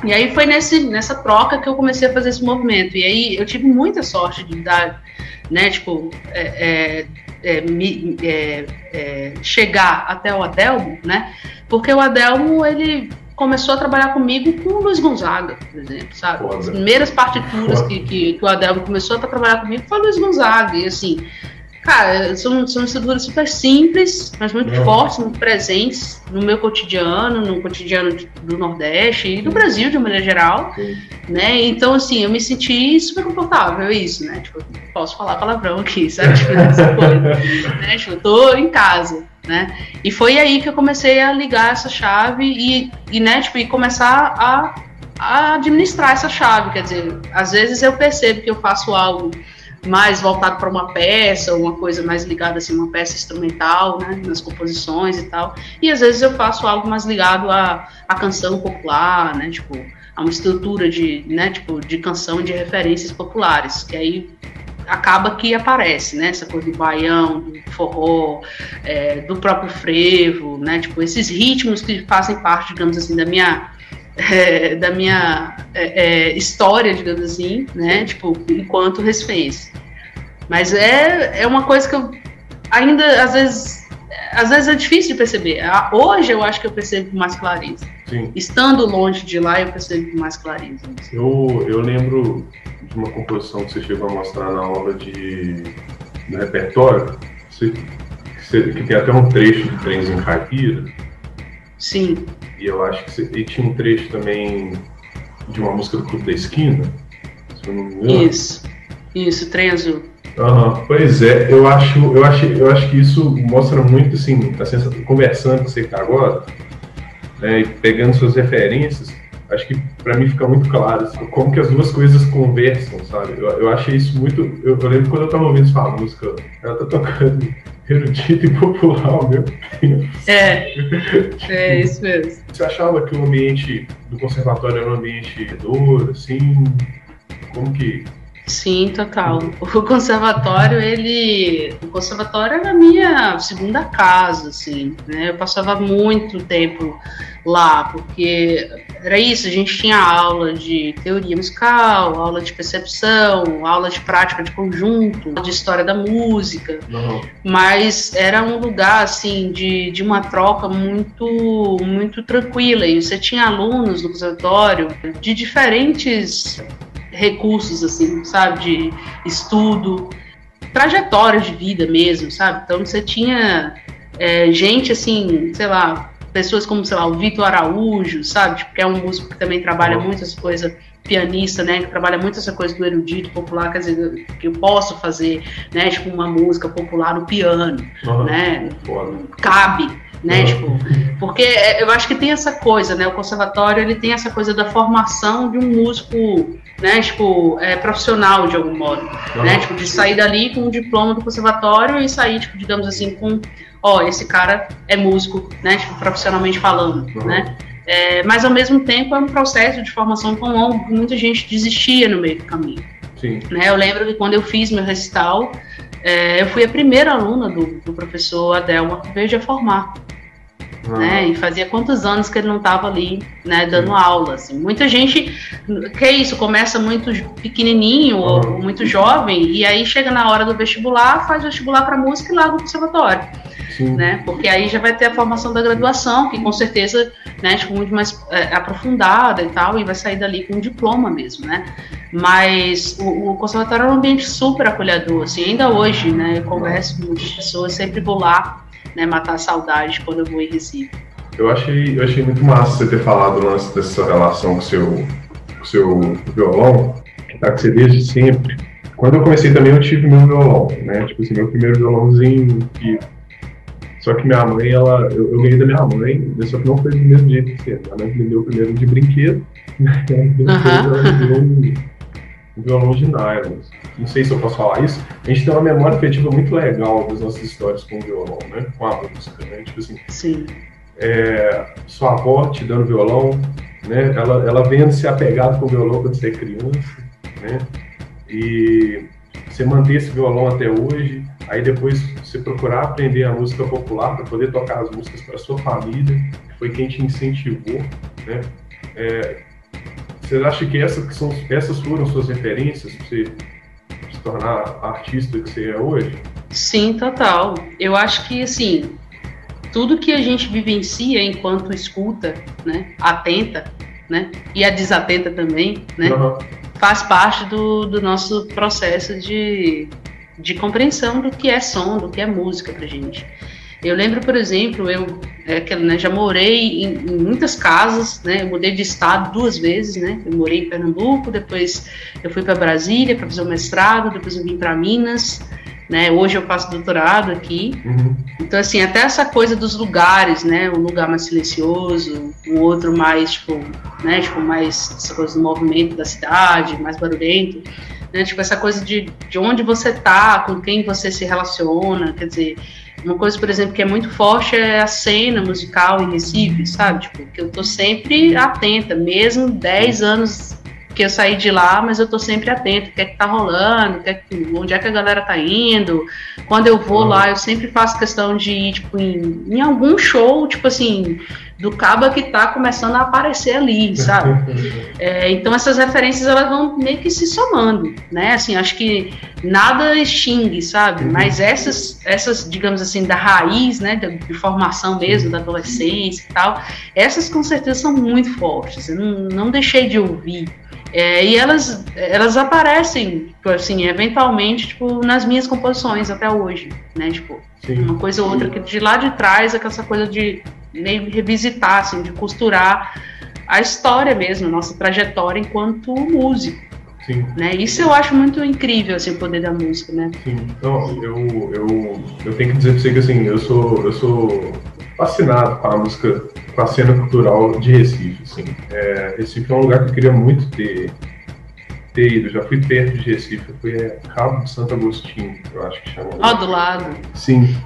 [0.04, 2.96] E aí foi nesse, nessa troca que eu comecei a fazer esse movimento.
[2.96, 5.02] E aí eu tive muita sorte de dar
[5.50, 5.70] né?
[5.70, 7.06] Tipo, é,
[7.42, 7.64] é, é,
[8.22, 11.34] é, é, chegar até o Adelmo, né?
[11.68, 16.38] Porque o Adelmo, ele começou a trabalhar comigo com o Luiz Gonzaga, por exemplo, sabe?
[16.38, 16.58] Foda.
[16.58, 20.18] As primeiras partituras que, que, que, o Adelmo começou a trabalhar comigo foi o Luiz
[20.18, 21.26] Gonzaga, e assim,
[21.84, 27.60] Cara, são, são estruturas super simples, mas muito fortes, muito presentes no meu cotidiano, no
[27.60, 30.96] cotidiano do Nordeste e do Brasil de uma maneira geral, Sim.
[31.28, 31.60] né?
[31.60, 34.40] Então, assim, eu me senti super confortável, é isso, né?
[34.40, 34.64] Tipo,
[34.94, 36.32] posso falar palavrão aqui, sabe?
[36.38, 37.98] Tipo, essa coisa, né?
[37.98, 39.76] Tipo, eu tô em casa, né?
[40.02, 43.66] E foi aí que eu comecei a ligar essa chave e, e né, tipo, e
[43.66, 44.74] começar a,
[45.18, 49.30] a administrar essa chave, quer dizer, às vezes eu percebo que eu faço algo
[49.86, 54.40] mais voltado para uma peça, uma coisa mais ligada assim, uma peça instrumental, né, nas
[54.40, 55.54] composições e tal.
[55.80, 59.74] E às vezes eu faço algo mais ligado à, à canção popular, né, tipo,
[60.16, 64.30] a uma estrutura de, né, tipo, de canção de referências populares, que aí
[64.86, 68.42] acaba que aparece, né, essa coisa do baião, do forró,
[68.84, 73.73] é, do próprio frevo, né, tipo, esses ritmos que fazem parte, digamos assim, da minha
[74.16, 78.04] é, da minha é, é, história, digamos assim, né?
[78.04, 79.72] Tipo, enquanto resfez.
[80.48, 82.10] Mas é, é uma coisa que eu
[82.70, 83.88] ainda, às vezes,
[84.32, 85.62] às vezes é difícil de perceber.
[85.92, 87.86] Hoje eu acho que eu percebo com mais clareza.
[88.06, 88.30] Sim.
[88.34, 90.84] Estando longe de lá, eu percebo com mais clareza.
[91.12, 92.46] Eu, eu lembro
[92.82, 95.62] de uma composição que você chegou a mostrar na aula de,
[96.28, 97.18] do repertório,
[97.50, 97.72] você,
[98.50, 100.84] que tem até um trecho de Trens em Caipira.
[101.84, 102.24] Sim.
[102.58, 104.72] E eu acho que você, e tinha um trecho também
[105.50, 106.82] de uma música do Clube da Esquina,
[107.62, 108.22] se eu não me engano.
[108.22, 108.62] Isso,
[109.14, 110.02] isso, Trem Azul.
[110.38, 114.64] Uhum, pois é, eu acho, eu, acho, eu acho que isso mostra muito, assim, a
[114.64, 116.46] sensação, conversando com você está agora,
[117.38, 119.14] né, e pegando suas referências,
[119.50, 123.34] acho que para mim fica muito claro assim, como que as duas coisas conversam, sabe?
[123.38, 124.40] Eu, eu achei isso muito.
[124.62, 127.54] Eu, eu lembro quando eu estava ouvindo essa música, ela tá tocando
[127.88, 129.52] erudito e popular tempo.
[130.26, 130.74] É,
[131.48, 132.42] é isso mesmo.
[132.52, 136.64] Você achava que o ambiente do conservatório era um ambiente duro, assim?
[137.52, 138.04] Como que
[138.46, 139.38] Sim, total.
[139.58, 141.74] O conservatório, ele.
[141.82, 145.30] O conservatório era a minha segunda casa, assim, né?
[145.30, 146.98] Eu passava muito tempo
[147.44, 153.90] lá, porque era isso, a gente tinha aula de teoria musical, aula de percepção, aula
[153.90, 157.20] de prática de conjunto, de história da música, uhum.
[157.44, 163.44] mas era um lugar, assim, de, de uma troca muito, muito tranquila, e você tinha
[163.44, 164.88] alunos no conservatório
[165.20, 166.64] de diferentes
[167.10, 168.94] recursos, assim, sabe, de
[169.26, 170.08] estudo,
[170.72, 172.62] trajetórias de vida mesmo, sabe?
[172.64, 173.74] Então você tinha
[174.18, 178.56] é, gente, assim, sei lá, pessoas como, sei lá, o Vitor Araújo, sabe?
[178.56, 181.82] Tipo, que é um músico que também trabalha muito essa coisa, pianista, né?
[181.82, 185.88] Que trabalha muito essa coisa do erudito popular, quer dizer, que eu posso fazer, né?
[185.88, 188.24] Tipo, uma música popular no piano, uhum.
[188.24, 188.68] né?
[189.40, 189.88] Cabe,
[190.24, 190.40] né?
[190.40, 190.46] Uhum.
[190.46, 190.78] Tipo,
[191.20, 193.06] porque é, eu acho que tem essa coisa, né?
[193.06, 197.00] O conservatório ele tem essa coisa da formação de um músico, né?
[197.00, 199.02] Tipo, é, profissional de algum modo,
[199.36, 199.44] uhum.
[199.44, 199.60] né?
[199.60, 203.40] Tipo, de sair dali com um diploma do conservatório e sair, tipo, digamos assim, com,
[203.84, 205.76] ó, esse cara é músico, né?
[205.76, 207.26] Tipo, profissionalmente falando, uhum.
[207.26, 207.54] né?
[207.86, 211.46] É, mas ao mesmo tempo é um processo de formação tão longo que muita gente
[211.46, 212.82] desistia no meio do caminho.
[213.20, 213.40] Sim.
[213.50, 213.68] Né?
[213.68, 215.52] Eu lembro que quando eu fiz meu recital,
[216.02, 219.92] é, eu fui a primeira aluna do, do professor Adelma veio a formar.
[220.88, 220.98] Ah.
[220.98, 221.28] Né?
[221.28, 223.94] E fazia quantos anos que ele não estava ali, né, dando Sim.
[223.94, 224.34] aula.
[224.34, 224.58] Assim.
[224.58, 225.32] Muita gente,
[225.96, 228.46] que é isso, começa muito pequenininho ah.
[228.60, 232.56] muito jovem e aí chega na hora do vestibular, faz vestibular para música e larga
[232.56, 233.26] o conservatório.
[233.76, 233.96] Sim.
[233.96, 234.22] Né?
[234.24, 237.92] Porque aí já vai ter a formação da graduação, que com certeza, né, tipo, muito
[237.92, 241.64] mais é, aprofundada e tal, e vai sair dali com um diploma mesmo, né?
[242.12, 246.38] Mas o, o conservatório é um ambiente super acolhedor, assim, ainda hoje, né?
[246.38, 248.63] Eu converso com muitas pessoas, sempre vou lá
[248.96, 250.90] né, matar a saudade quando eu vou em Recife.
[251.36, 255.04] Eu achei, eu achei muito massa você ter falado lance dessa relação com seu,
[255.60, 256.94] o seu violão,
[257.28, 258.56] que tá com você desde sempre.
[258.96, 261.04] Quando eu comecei também eu tive meu violão, né?
[261.06, 262.98] Tipo assim, meu primeiro violãozinho que
[264.04, 266.90] só que minha mãe, ela, eu, eu ganhei da minha mãe, só que não foi
[266.90, 267.80] do mesmo jeito que você.
[267.98, 269.46] Mãe me deu primeiro de brinquedo,
[269.80, 270.04] né?
[270.06, 271.74] Depois ela me deu um
[272.56, 273.58] violão de nylon
[273.98, 277.06] não sei se eu posso falar isso, a gente tem uma memória afetiva muito legal
[277.06, 278.66] das nossas histórias com o violão, né?
[278.76, 279.62] Com a música, né?
[279.62, 280.46] Tipo assim, Sim.
[280.96, 283.30] É, sua avó te dando violão,
[283.86, 284.12] né?
[284.16, 287.02] Ela, ela vendo se apegado com o violão quando você é criança,
[287.40, 287.58] né?
[288.28, 289.04] E
[289.48, 294.24] você manter esse violão até hoje, aí depois você procurar aprender a música popular para
[294.24, 296.16] poder tocar as músicas para sua família,
[296.48, 297.80] que foi quem te incentivou,
[298.26, 298.40] né?
[298.96, 299.42] É,
[300.24, 303.24] você acha que, essa, que são, essas foram suas referências para você
[304.22, 306.18] tornar artista que você é hoje?
[306.50, 307.54] Sim, total.
[307.78, 308.96] Eu acho que, assim,
[309.72, 312.34] tudo que a gente vivencia enquanto escuta,
[312.64, 313.70] né, atenta,
[314.08, 316.38] né, e a desatenta também, né, uhum.
[316.76, 319.88] faz parte do, do nosso processo de,
[320.38, 323.26] de compreensão do que é som, do que é música pra gente.
[323.84, 328.42] Eu lembro, por exemplo, eu é, que, né, já morei em, em, muitas casas, né?
[328.42, 330.18] Eu mudei de estado duas vezes, né?
[330.24, 331.86] Eu morei em Pernambuco, depois
[332.22, 335.42] eu fui para Brasília para fazer o mestrado, depois eu vim para Minas,
[335.90, 336.10] né?
[336.10, 337.74] Hoje eu faço doutorado aqui.
[337.84, 338.16] Uhum.
[338.40, 340.70] Então assim, até essa coisa dos lugares, né?
[340.70, 343.60] Um lugar mais silencioso, um outro mais tipo,
[344.02, 344.22] né?
[344.22, 347.62] Tipo mais essa coisa do movimento da cidade, mais barulhento.
[348.14, 348.24] Né?
[348.24, 352.56] Tipo essa coisa de, de onde você tá, com quem você se relaciona, quer dizer,
[353.04, 357.02] uma coisa, por exemplo, que é muito forte é a cena musical em Recife, sabe?
[357.02, 360.56] Tipo, que eu tô sempre atenta, mesmo 10 anos
[360.94, 363.26] porque eu saí de lá, mas eu tô sempre atento, o que é que tá
[363.26, 366.06] rolando, que é que, onde é que a galera tá indo.
[366.46, 367.08] Quando eu vou uhum.
[367.08, 371.18] lá, eu sempre faço questão de ir, tipo, em, em algum show, tipo assim,
[371.58, 374.34] do cabo que está começando a aparecer ali, sabe?
[374.96, 378.34] É, então essas referências elas vão meio que se somando, né?
[378.34, 381.04] Assim, acho que nada extingue, sabe?
[381.04, 381.10] Uhum.
[381.10, 386.32] Mas essas, essas, digamos assim, da raiz, né, de, de formação mesmo, da adolescência e
[386.32, 386.62] tal,
[386.94, 388.88] essas com certeza são muito fortes.
[388.88, 390.48] Eu não, não deixei de ouvir.
[390.94, 397.10] É, e elas, elas aparecem, tipo, assim, eventualmente, tipo, nas minhas composições até hoje, né?
[397.10, 397.80] Tipo, Sim.
[397.80, 400.40] uma coisa ou outra que de lá de trás, aquela coisa de
[400.72, 402.94] meio revisitar, assim, de costurar
[403.48, 406.62] a história mesmo, a nossa trajetória enquanto músico.
[407.04, 407.26] Sim.
[407.36, 407.56] Né?
[407.56, 410.12] Isso eu acho muito incrível, assim, o poder da música, né?
[410.22, 410.36] Sim.
[410.56, 414.52] Então, eu, eu, eu tenho que dizer pra você que, assim, eu sou, eu sou
[414.96, 416.22] fascinado com a música,
[416.54, 418.44] com a cena cultural de Recife, assim.
[418.70, 420.90] É, Recife é um lugar que eu queria muito ter,
[421.92, 422.28] ter ido.
[422.30, 425.90] Já fui perto de Recife, eu fui a Cabo de Santo Agostinho, eu acho que
[425.90, 426.10] chama.
[426.18, 426.96] Ó, oh, do lado.
[427.14, 427.56] Sim.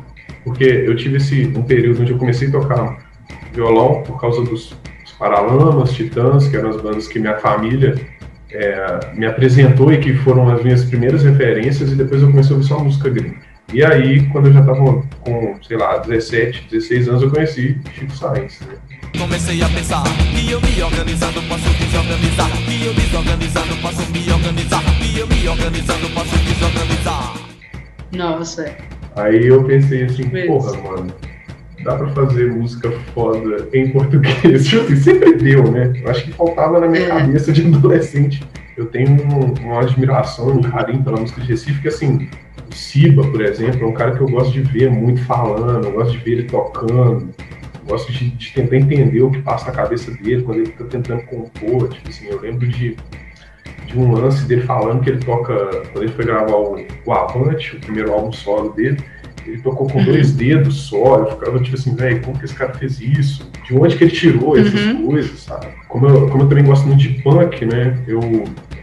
[0.44, 3.08] Porque eu tive esse, um período onde eu comecei a tocar
[3.52, 7.94] violão por causa dos, dos Paralamas, Titãs, que eram as bandas que minha família
[8.50, 12.56] é, me apresentou e que foram as minhas primeiras referências, e depois eu comecei a
[12.56, 13.47] ouvir só música gringa.
[13.72, 18.16] E aí, quando eu já estava com, sei lá, 17, 16 anos, eu conheci Chico
[18.16, 18.60] Sainz.
[18.60, 18.74] Né?
[19.18, 24.80] Comecei a pensar que eu me organizando posso desorganizar, que eu desorganizando posso me organizar,
[24.98, 27.34] que eu me organizando posso desorganizar.
[28.12, 28.74] Nossa.
[29.16, 31.14] Aí eu pensei assim, porra, mano,
[31.84, 34.64] dá pra fazer música foda em português.
[34.66, 35.92] Tipo assim, sempre deu, né?
[36.02, 37.08] Eu acho que faltava na minha é.
[37.08, 38.42] cabeça de adolescente.
[38.78, 42.28] Eu tenho um, uma admiração, um carinho pela música de Recife, que assim,
[42.70, 45.92] o Siba, por exemplo, é um cara que eu gosto de ver muito falando, eu
[45.92, 47.34] gosto de ver ele tocando,
[47.86, 51.22] gosto de, de tentar entender o que passa na cabeça dele quando ele tá tentando
[51.22, 51.88] compor.
[51.88, 52.96] Tipo assim, eu lembro de
[53.88, 55.54] de um lance dele falando que ele toca,
[55.92, 56.76] quando ele foi gravar o,
[57.06, 58.98] o Avante, o primeiro álbum solo dele,
[59.46, 60.04] ele tocou com uhum.
[60.04, 61.20] dois dedos só.
[61.20, 63.50] Eu ficava tipo assim, velho, como que esse cara fez isso?
[63.66, 64.56] De onde que ele tirou uhum.
[64.56, 65.68] essas coisas, sabe?
[65.88, 67.98] Como eu, como eu também gosto muito de punk, né?
[68.06, 68.20] Eu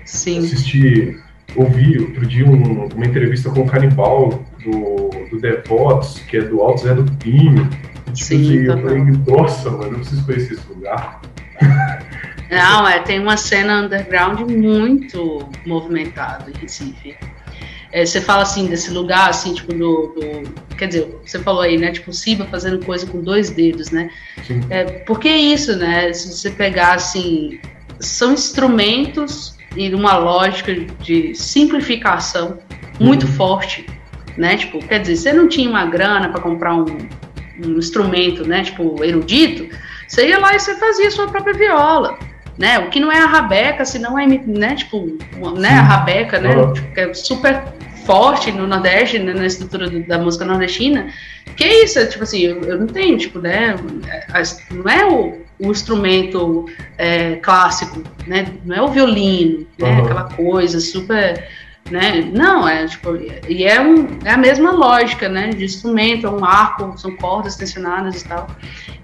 [0.06, 0.40] Sim.
[0.40, 1.18] assisti,
[1.56, 6.62] ouvi outro dia um, uma entrevista com o Canibal do, do Devotos, que é do
[6.62, 7.70] Alto Zé do Pinho.
[8.14, 11.22] Tipo Sim, assim, eu falei, nossa, mano, eu preciso conhecer esse lugar.
[12.50, 17.16] Não, é, tem uma cena underground muito movimentada em Recife.
[17.92, 21.78] É, você fala assim desse lugar, assim, tipo, do, do, Quer dizer, você falou aí,
[21.78, 21.92] né?
[21.92, 24.10] Tipo, Siba fazendo coisa com dois dedos, né?
[24.46, 24.62] Sim.
[24.70, 26.12] É, porque é isso, né?
[26.14, 27.60] Se você pegar, assim.
[28.00, 32.60] São instrumentos e uma lógica de simplificação
[33.00, 33.34] muito uhum.
[33.34, 33.86] forte,
[34.38, 34.58] né?
[34.58, 36.86] Tipo, quer dizer, você não tinha uma grana para comprar um,
[37.64, 38.64] um instrumento, né?
[38.64, 39.68] Tipo, erudito,
[40.08, 42.18] você ia lá e você fazia sua própria viola
[42.58, 42.80] né?
[42.80, 44.76] O que não é a rabeca, se não é, né?
[44.76, 45.18] Tipo,
[45.58, 45.70] né?
[45.70, 46.56] A rabeca, né?
[46.56, 46.74] Uhum.
[46.74, 47.64] Tipo, é super
[48.06, 49.34] forte no Nordeste, né?
[49.34, 51.08] na estrutura do, da música nordestina.
[51.56, 52.06] Que é isso?
[52.08, 53.76] Tipo assim, eu, eu não tenho, tipo, né?
[54.72, 56.66] Não é o, o instrumento
[56.98, 58.48] é, clássico, né?
[58.64, 59.92] Não é o violino, né?
[59.92, 60.06] Uhum.
[60.06, 61.48] Aquela coisa super
[61.90, 62.32] né?
[62.34, 63.16] Não, é tipo,
[63.48, 65.50] e é, um, é a mesma lógica, né?
[65.50, 68.48] De instrumento, é um arco, são cordas tensionadas e tal.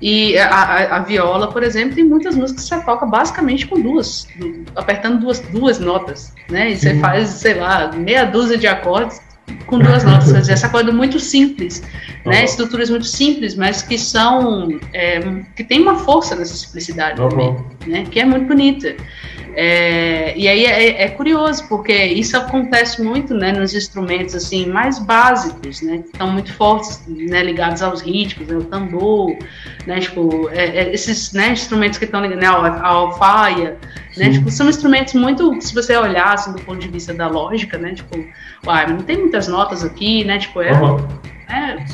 [0.01, 3.79] E a, a, a, viola, por exemplo, tem muitas músicas que você toca basicamente com
[3.79, 4.27] duas,
[4.75, 6.71] apertando duas, duas notas, né?
[6.71, 9.21] E você faz, sei lá, meia dúzia de acordes
[9.65, 10.31] com duas notas.
[10.31, 11.83] Quer dizer, essa coisa muito simples,
[12.25, 12.31] uhum.
[12.31, 12.43] né?
[12.43, 15.19] Estruturas muito simples, mas que são, é,
[15.55, 17.29] que tem uma força nessa simplicidade uhum.
[17.29, 18.05] também, né?
[18.09, 18.95] Que é muito bonita.
[19.53, 24.97] É, e aí é, é, curioso, porque isso acontece muito né, nos instrumentos assim mais
[24.97, 29.35] básicos, né, que estão muito fortes, né, ligados aos ritmos, né, o tambor,
[29.85, 33.77] né, tipo, é, é esses né, instrumentos que estão ligados, né, a alfaia,
[34.17, 37.77] né, tipo, são instrumentos muito, se você olhar assim, do ponto de vista da lógica,
[37.77, 38.23] né, tipo,
[38.65, 41.07] uai, não tem muitas notas aqui, né, tipo, é, uhum.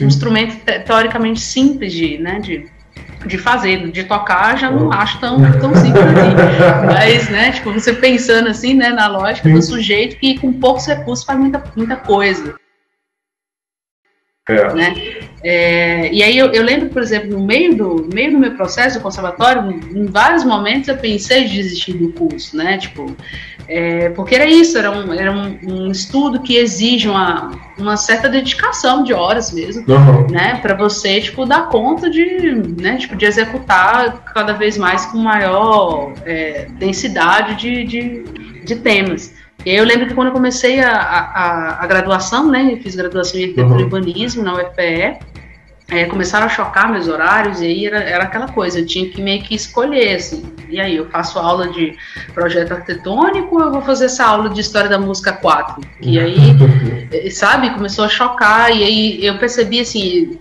[0.01, 2.76] um instrumento teoricamente simples de, né, de
[3.25, 6.35] de fazer, de tocar, já não acho tão, tão simples assim.
[6.85, 11.25] Mas, né, tipo, você pensando assim, né, na lógica do sujeito que com poucos recursos
[11.25, 12.55] faz muita, muita coisa.
[14.47, 14.73] É.
[14.73, 15.17] Né?
[15.43, 18.55] É, e aí eu, eu, lembro, por exemplo, no meio do, no meio do meu
[18.55, 22.77] processo do conservatório, em vários momentos eu pensei em desistir do curso, né?
[22.77, 23.15] Tipo,
[23.67, 28.29] é, porque era isso, era um, era um, um, estudo que exige uma, uma certa
[28.29, 30.27] dedicação de horas mesmo, uhum.
[30.31, 30.57] né?
[30.61, 36.13] Para você, tipo, dar conta de, né, tipo, de executar cada vez mais com maior
[36.25, 38.23] é, densidade de, de,
[38.63, 39.36] de temas.
[39.67, 42.95] E aí eu lembro que quando eu comecei a, a, a graduação, né, eu fiz
[42.95, 43.81] graduação em arquitetura uhum.
[43.81, 45.19] e urbanismo na UFPE,
[45.89, 49.21] é, começaram a chocar meus horários, e aí era, era aquela coisa, eu tinha que
[49.21, 51.97] meio que escolher, assim, e aí, eu faço aula de
[52.33, 55.81] projeto arquitetônico ou eu vou fazer essa aula de história da música 4?
[56.01, 56.37] E aí,
[57.11, 60.39] eh, sabe, começou a chocar, e aí eu percebi, assim,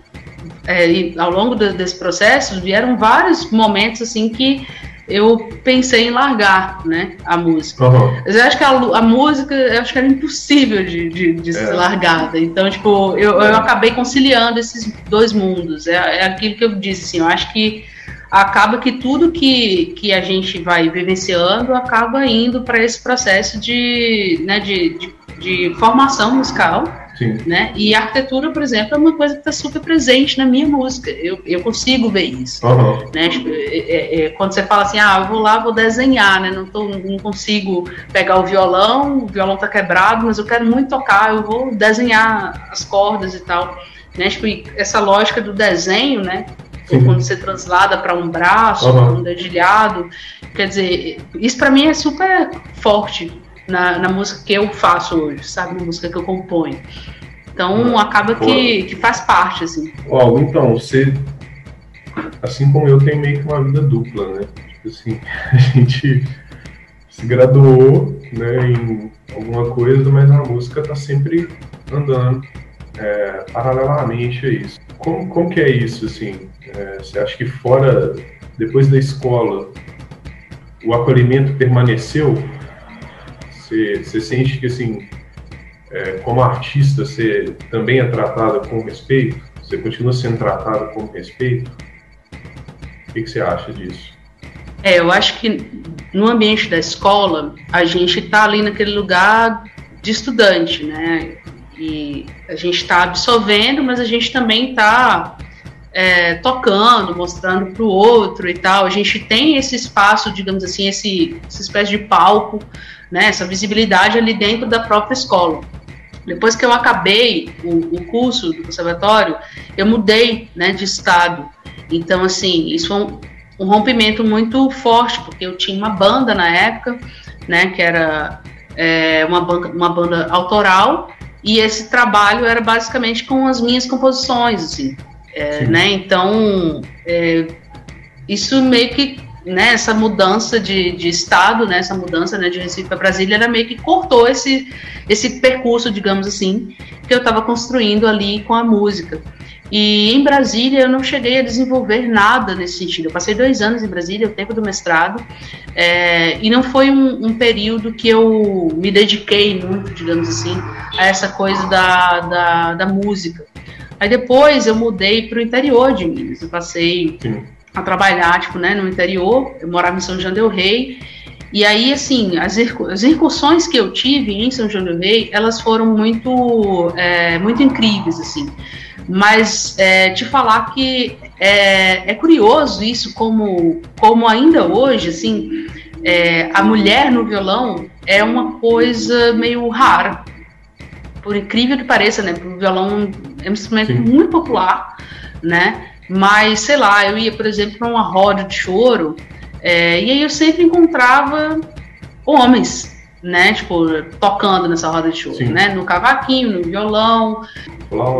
[0.65, 4.65] é, ao longo de, desse processo, vieram vários momentos, assim, que
[5.07, 7.87] eu pensei em largar, né, a música.
[7.87, 8.21] Uhum.
[8.25, 11.49] Mas eu acho que a, a, música, eu acho que era impossível de, de, de
[11.49, 11.53] é.
[11.53, 12.37] ser largada.
[12.37, 15.87] Então, tipo, eu, eu acabei conciliando esses dois mundos.
[15.87, 17.85] É, é aquilo que eu disse, assim, eu acho que
[18.29, 24.41] acaba que tudo que, que a gente vai vivenciando acaba indo para esse processo de,
[24.43, 26.83] né, de, de, de formação musical
[27.17, 27.37] Sim.
[27.45, 27.71] Né?
[27.75, 31.09] E a arquitetura, por exemplo, é uma coisa que está super presente na minha música.
[31.09, 32.65] Eu, eu consigo ver isso.
[32.65, 33.09] Uhum.
[33.13, 33.29] Né?
[33.29, 36.51] Tipo, é, é, é, quando você fala assim, ah, eu vou lá, vou desenhar, né?
[36.51, 40.89] Não, tô, não consigo pegar o violão, o violão está quebrado, mas eu quero muito
[40.89, 43.77] tocar, eu vou desenhar as cordas e tal.
[44.15, 44.29] Né?
[44.29, 46.45] Tipo, essa lógica do desenho, né?
[46.91, 49.17] Ou quando você translada para um braço, uhum.
[49.17, 50.09] um dedilhado.
[50.55, 53.31] Quer dizer, isso para mim é super forte
[53.67, 55.75] na, na música que eu faço hoje, sabe?
[55.77, 56.79] Na música que eu componho.
[57.53, 59.91] Então acaba que, que faz parte, assim.
[60.09, 61.13] Ó, então, você,
[62.41, 64.47] assim como eu, tem meio que uma vida dupla, né?
[64.73, 65.19] Tipo assim,
[65.51, 66.23] a gente
[67.09, 71.49] se graduou né, em alguma coisa, mas a música tá sempre
[71.91, 72.43] andando
[72.97, 74.79] é, paralelamente a isso.
[74.99, 76.49] Como, como que é isso, assim?
[76.75, 78.15] É, você acha que fora,
[78.57, 79.69] depois da escola,
[80.85, 82.35] o acolhimento permaneceu
[83.67, 85.07] você, você sente que, assim,
[85.91, 89.39] é, como artista, você também é tratada com respeito?
[89.61, 91.71] Você continua sendo tratada com respeito?
[93.09, 94.13] O que, que você acha disso?
[94.83, 95.65] É, eu acho que
[96.13, 99.63] no ambiente da escola, a gente está ali naquele lugar
[100.01, 101.37] de estudante, né?
[101.77, 105.37] E a gente está absorvendo, mas a gente também está
[105.91, 108.85] é, tocando, mostrando para o outro e tal.
[108.85, 112.59] A gente tem esse espaço, digamos assim, esse, essa espécie de palco
[113.11, 115.61] né, essa visibilidade ali dentro da própria escola.
[116.25, 119.37] Depois que eu acabei o, o curso do conservatório,
[119.77, 121.47] eu mudei né, de estado.
[121.89, 123.21] Então, assim, isso foi um,
[123.61, 126.99] um, rompimento muito forte, porque eu tinha uma banda na época,
[127.47, 128.41] né, que era
[128.75, 131.09] é, uma, banda, uma banda autoral,
[131.41, 134.97] e esse trabalho era basicamente com as minhas composições, assim.
[135.33, 137.47] É, né, então, é,
[138.27, 142.87] isso meio que né, essa mudança de, de estado, né, essa mudança né, de Recife
[142.87, 144.71] para Brasília, era meio que cortou esse,
[145.07, 146.75] esse percurso, digamos assim,
[147.07, 149.21] que eu estava construindo ali com a música.
[149.71, 153.07] E em Brasília eu não cheguei a desenvolver nada nesse sentido.
[153.07, 155.21] Eu passei dois anos em Brasília, o tempo do mestrado,
[155.75, 160.55] é, e não foi um, um, período que eu me dediquei muito, digamos assim,
[160.97, 163.45] a essa coisa da, da, da música.
[163.99, 166.41] Aí depois eu mudei para o interior de Minas.
[166.41, 169.55] Eu passei Sim a trabalhar, tipo, né, no interior.
[169.59, 170.99] Eu morava em São João del Rei.
[171.51, 172.57] E aí, assim, as,
[173.03, 178.19] incursões que eu tive em São João del Rei, elas foram muito, é, muito incríveis,
[178.19, 178.49] assim.
[179.07, 185.67] Mas é, te falar que é, é, curioso isso, como, como ainda hoje, assim,
[186.03, 190.25] é, a mulher no violão é uma coisa meio rara.
[191.21, 192.33] Por incrível que pareça, né?
[192.33, 193.09] O violão
[193.43, 193.99] é um instrumento Sim.
[193.99, 194.97] muito popular,
[195.41, 195.91] né?
[196.09, 199.15] Mas, sei lá, eu ia, por exemplo, para uma roda de choro,
[199.61, 201.59] é, e aí eu sempre encontrava
[202.25, 203.53] homens, né?
[203.53, 205.49] Tipo, tocando nessa roda de choro, Sim.
[205.49, 205.73] né?
[205.73, 207.41] No cavaquinho, no violão,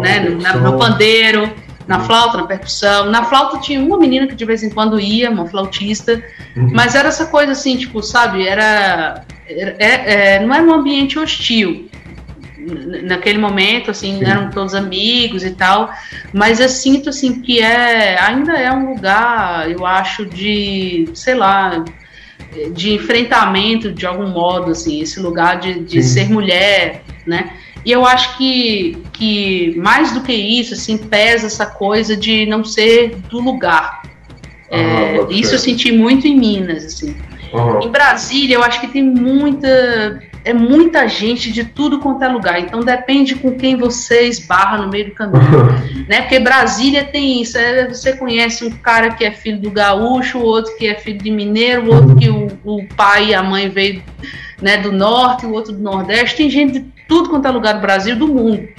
[0.01, 0.19] né?
[0.19, 1.49] No, na, no pandeiro,
[1.87, 3.05] na flauta, na percussão.
[3.05, 6.21] Na flauta tinha uma menina que de vez em quando ia, uma flautista,
[6.55, 6.71] uhum.
[6.73, 8.45] mas era essa coisa assim, tipo, sabe?
[8.45, 11.86] Era, era é, é, não era um ambiente hostil
[13.03, 14.25] naquele momento, assim, Sim.
[14.25, 15.89] eram todos amigos e tal,
[16.33, 21.83] mas eu sinto, assim, que é, ainda é um lugar, eu acho, de, sei lá,
[22.73, 27.51] de enfrentamento de algum modo, assim, esse lugar de, de ser mulher, né?
[27.85, 32.63] E eu acho que, que mais do que isso, assim, pesa essa coisa de não
[32.63, 34.01] ser do lugar.
[34.69, 37.15] Ah, é, isso eu senti muito em Minas, assim.
[37.53, 37.83] Uhum.
[37.83, 42.57] Em Brasília, eu acho que tem muita é muita gente de tudo quanto é lugar.
[42.57, 45.43] Então depende com quem você esbarra no meio do caminho.
[46.07, 46.21] né?
[46.21, 47.57] Porque Brasília tem isso.
[47.57, 51.29] É, você conhece um cara que é filho do gaúcho, outro que é filho de
[51.29, 54.01] mineiro, outro que o, o pai e a mãe veio
[54.61, 56.37] né, do norte, o outro do nordeste.
[56.37, 58.69] Tem gente de tudo quanto é lugar do Brasil, do mundo.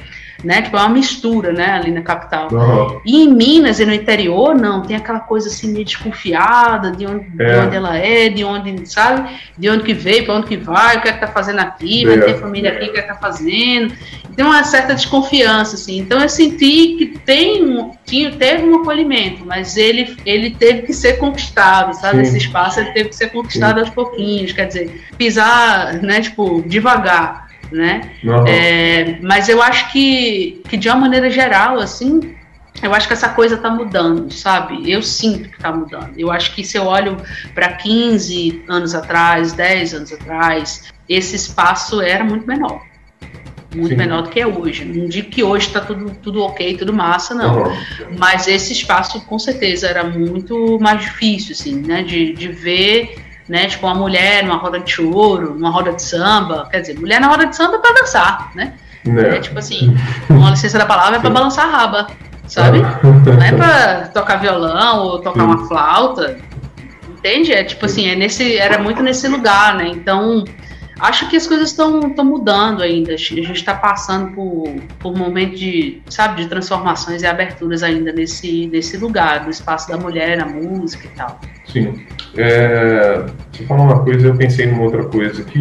[0.45, 0.63] Né?
[0.63, 2.49] Tipo, é uma mistura, né, ali na capital.
[2.53, 3.01] Uhum.
[3.05, 7.27] E em Minas e no interior, não, tem aquela coisa assim meio desconfiada de onde,
[7.43, 7.53] é.
[7.53, 9.29] de onde ela é, de onde, sabe?
[9.57, 12.07] De onde que veio, para onde que vai, o que é que tá fazendo aqui,
[12.07, 13.93] vai ter família aqui, o que é que tá fazendo.
[14.37, 15.99] Tem uma certa desconfiança, assim.
[15.99, 21.15] Então eu senti que tem, tinha, teve um acolhimento, mas ele, ele teve que ser
[21.15, 22.19] conquistado, sabe?
[22.19, 22.23] Sim.
[22.23, 23.81] Esse espaço ele teve que ser conquistado Sim.
[23.81, 28.11] aos pouquinhos, quer dizer, pisar, né, tipo, devagar né?
[28.25, 28.47] Uhum.
[28.47, 32.35] É, mas eu acho que, que de uma maneira geral, assim,
[32.83, 34.91] eu acho que essa coisa está mudando, sabe?
[34.91, 36.13] Eu sinto que está mudando.
[36.17, 37.17] Eu acho que se eu olho
[37.55, 42.83] para 15 anos atrás, 10 anos atrás, esse espaço era muito menor.
[43.75, 43.97] Muito Sim.
[43.97, 44.85] menor do que é hoje.
[44.85, 47.65] Não digo que hoje está tudo, tudo ok, tudo massa, não.
[47.65, 47.77] Uhum.
[48.17, 52.03] Mas esse espaço, com certeza, era muito mais difícil, assim, né?
[52.03, 53.67] De, de ver né?
[53.67, 56.69] Tipo, uma mulher numa roda de choro, numa roda de samba.
[56.71, 58.75] Quer dizer, mulher na roda de samba é pra dançar, né?
[59.07, 59.37] É.
[59.37, 59.97] é tipo assim,
[60.29, 62.07] uma licença da palavra é pra balançar a raba,
[62.47, 62.81] sabe?
[62.81, 66.37] Não é pra tocar violão ou tocar uma flauta.
[67.09, 67.53] Entende?
[67.53, 69.89] É tipo assim, é nesse, era muito nesse lugar, né?
[69.89, 70.45] Então,
[70.99, 73.15] acho que as coisas estão mudando ainda.
[73.15, 78.13] A gente está passando por, por um momento de, sabe, de transformações e aberturas ainda
[78.13, 81.41] nesse, nesse lugar, do espaço da mulher na música e tal.
[81.67, 82.07] Sim.
[82.37, 85.61] É, você falou uma coisa, eu pensei numa outra coisa aqui,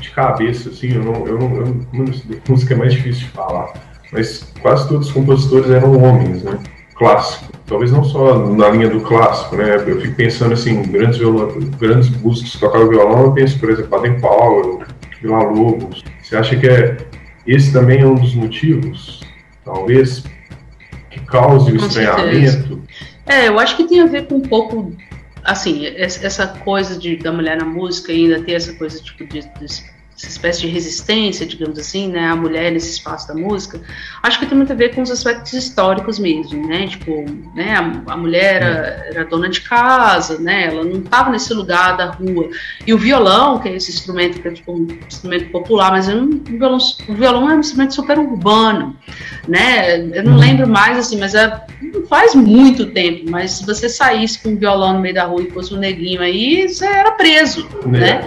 [0.00, 2.04] de cabeça, assim, eu não, eu não, eu não
[2.48, 3.72] música é mais difícil de falar,
[4.12, 6.58] mas quase todos os compositores eram homens, né?
[6.94, 7.55] Clássico.
[7.66, 9.76] Talvez não só na linha do clássico, né?
[9.86, 13.90] Eu fico pensando assim, grandes, violão, grandes músicos que tocaram violão, eu penso, por exemplo,
[13.90, 14.82] Baden Powell,
[15.20, 16.04] Vila Lobos.
[16.22, 16.96] Você acha que é,
[17.46, 19.20] esse também é um dos motivos,
[19.64, 20.22] talvez,
[21.10, 22.82] que cause o estranhamento?
[23.26, 24.92] É, eu acho que tem a ver com um pouco
[25.46, 29.95] assim, essa coisa de, da mulher na música ainda ter essa coisa tipo de, de
[30.16, 33.80] essa espécie de resistência, digamos assim, né, a mulher nesse espaço da música,
[34.22, 37.24] acho que tem muito a ver com os aspectos históricos mesmo, né, tipo,
[37.54, 41.98] né, a, a mulher era, era, dona de casa, né, ela não estava nesse lugar
[41.98, 42.48] da rua,
[42.86, 46.24] e o violão, que é esse instrumento que é tipo um instrumento popular, mas não,
[46.24, 48.96] o, violão, o violão é um instrumento super urbano,
[49.46, 51.60] né, eu não lembro mais, assim, mas é,
[51.92, 55.42] não faz muito tempo, mas se você saísse com um violão no meio da rua
[55.42, 58.26] e fosse um neguinho aí, você era preso, né,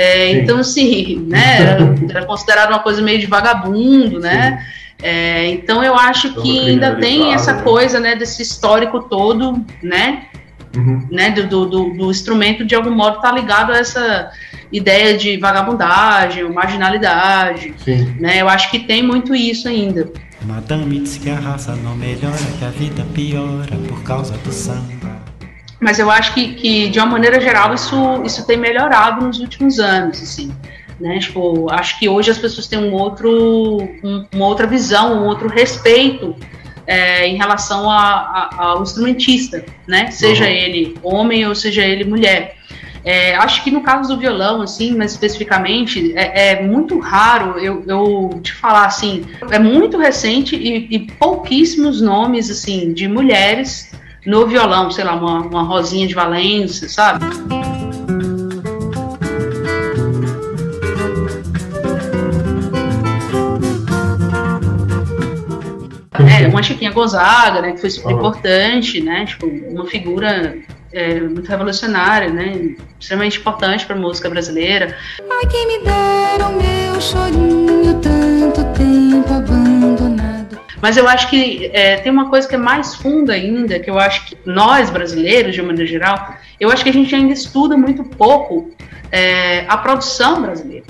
[0.00, 1.76] é, então, assim, né,
[2.08, 4.64] era, considerado uma coisa meio de vagabundo, né?
[5.02, 7.62] É, então eu acho que ainda tem essa né?
[7.62, 10.26] coisa, né, desse histórico todo, né,
[10.76, 11.06] uhum.
[11.10, 14.30] né, do, do, do, instrumento de algum modo tá ligado a essa
[14.70, 18.14] ideia de vagabundagem, ou marginalidade, Sim.
[18.20, 18.40] né?
[18.40, 20.10] Eu acho que tem muito isso ainda.
[20.42, 24.99] Madame diz que a raça não melhora, que a vida piora por causa do samba.
[25.80, 29.80] Mas eu acho que, que, de uma maneira geral, isso, isso tem melhorado nos últimos
[29.80, 30.54] anos, assim.
[31.00, 31.18] Né?
[31.18, 35.48] Tipo, acho que hoje as pessoas têm um outro, um, uma outra visão, um outro
[35.48, 36.36] respeito
[36.86, 40.10] é, em relação a, a, ao instrumentista, né?
[40.10, 40.50] Seja uhum.
[40.50, 42.56] ele homem ou seja ele mulher.
[43.02, 47.82] É, acho que no caso do violão, assim, mais especificamente, é, é muito raro eu,
[47.86, 53.90] eu, te falar assim, é muito recente e, e pouquíssimos nomes assim de mulheres
[54.26, 57.24] no violão, sei lá, uma, uma Rosinha de Valência, sabe?
[66.18, 70.56] É, uma Chiquinha Gonzaga, né, que foi super importante, né, tipo, uma figura
[70.92, 74.96] é, muito revolucionária, né, extremamente importante para a música brasileira.
[75.30, 79.49] Ai, que me deram meu chorinho tanto tempo.
[80.80, 83.98] Mas eu acho que é, tem uma coisa que é mais funda ainda, que eu
[83.98, 87.76] acho que nós brasileiros, de uma maneira geral, eu acho que a gente ainda estuda
[87.76, 88.70] muito pouco
[89.12, 90.86] é, a produção brasileira.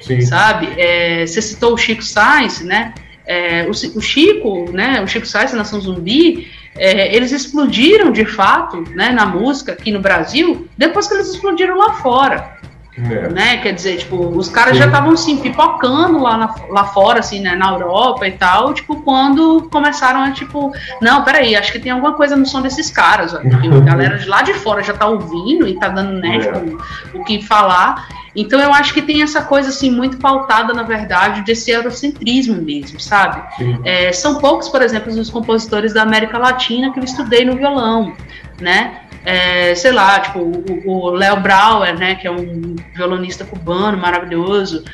[0.00, 0.20] Sim.
[0.20, 0.68] Sabe?
[0.76, 2.92] É, você citou o Chico Sainz, né?
[3.24, 5.00] É, o, o, Chico, né?
[5.00, 9.10] O Chico Sainz, Nação Zumbi, é, eles explodiram de fato, né?
[9.10, 12.58] Na música aqui no Brasil, depois que eles explodiram lá fora.
[12.96, 13.28] É.
[13.28, 13.56] Né?
[13.58, 14.80] Quer dizer, tipo, os caras Sim.
[14.80, 18.96] já estavam assim, pipocando lá, na, lá fora, assim, né, na Europa e tal, tipo,
[19.02, 23.32] quando começaram a, tipo, não, peraí, acho que tem alguma coisa no som desses caras,
[23.32, 26.36] ó, porque a galera de lá de fora já tá ouvindo e tá dando, né,
[26.36, 26.40] é.
[26.40, 28.06] tipo, o que falar.
[28.34, 32.98] Então eu acho que tem essa coisa, assim, muito pautada, na verdade, desse eurocentrismo mesmo,
[32.98, 33.42] sabe?
[33.84, 38.14] É, são poucos, por exemplo, os compositores da América Latina que eu estudei no violão,
[38.60, 39.01] né?
[39.24, 40.40] É, sei lá, tipo,
[40.84, 44.84] o Léo Brauer, né, que é um violonista cubano maravilhoso.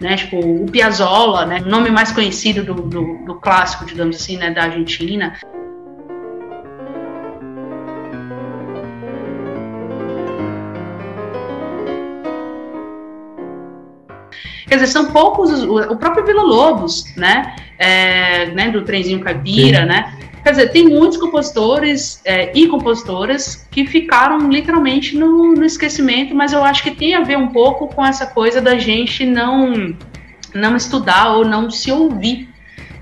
[0.00, 4.50] Né, tipo, o Piazzolla, né, nome mais conhecido do, do, do clássico, digamos assim, né,
[4.50, 5.34] da Argentina.
[14.70, 17.56] Quer dizer, são poucos, o, próprio Vila Lobos, né?
[17.76, 19.86] É, né do trenzinho caipira, Sim.
[19.86, 20.16] né?
[20.44, 26.52] Quer dizer, tem muitos compositores é, e compositoras que ficaram literalmente no, no, esquecimento, mas
[26.52, 29.92] eu acho que tem a ver um pouco com essa coisa da gente não,
[30.54, 32.48] não estudar ou não se ouvir.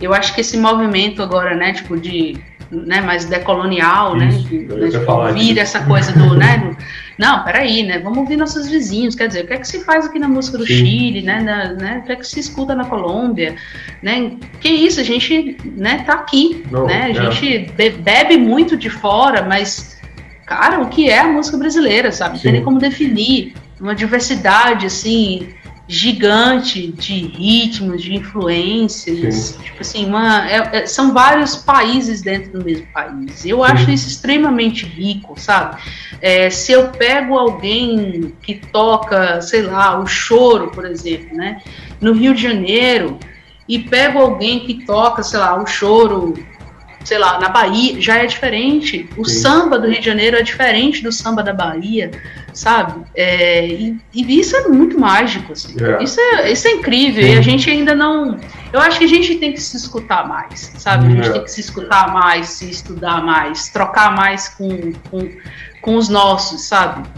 [0.00, 2.38] Eu acho que esse movimento agora, né, tipo, de
[2.70, 6.76] né, mais decolonial, né, Isso, né, de, de ouvir essa coisa do, né,
[7.18, 7.98] não, peraí, né?
[7.98, 9.16] Vamos ouvir nossos vizinhos.
[9.16, 10.76] Quer dizer, o que é que se faz aqui na música do Sim.
[10.76, 11.98] Chile, né, na, né?
[11.98, 13.56] O que é que se escuta na Colômbia,
[14.00, 14.36] né?
[14.60, 17.06] Que isso, a gente, né, tá aqui, Não, né?
[17.06, 17.30] A é.
[17.32, 19.98] gente bebe muito de fora, mas,
[20.46, 22.36] cara, o que é a música brasileira, sabe?
[22.36, 23.54] Não tem nem como definir.
[23.80, 25.48] Uma diversidade, assim,
[25.88, 29.34] gigante de ritmos, de influências.
[29.34, 29.62] Sim.
[29.62, 33.46] Tipo assim, uma, é, é, são vários países dentro do mesmo país.
[33.46, 33.72] Eu Sim.
[33.72, 35.80] acho isso extremamente rico, sabe?
[36.20, 41.62] É, se eu pego alguém que toca, sei lá, o choro, por exemplo, né?
[42.00, 43.18] No Rio de Janeiro,
[43.66, 46.34] e pego alguém que toca, sei lá, o choro
[47.04, 49.08] sei lá, na Bahia já é diferente.
[49.16, 49.40] O Sim.
[49.40, 52.10] samba do Rio de Janeiro é diferente do samba da Bahia,
[52.52, 53.02] sabe?
[53.14, 55.76] É, e, e, isso é muito mágico, assim.
[55.82, 56.02] É.
[56.02, 57.22] Isso, é, isso é incrível.
[57.22, 57.34] Sim.
[57.34, 58.38] E a gente ainda não.
[58.72, 61.06] Eu acho que a gente tem que se escutar mais, sabe?
[61.06, 61.32] A gente é.
[61.32, 65.30] tem que se escutar mais, se estudar mais, trocar mais com, com,
[65.80, 67.08] com os nossos, sabe?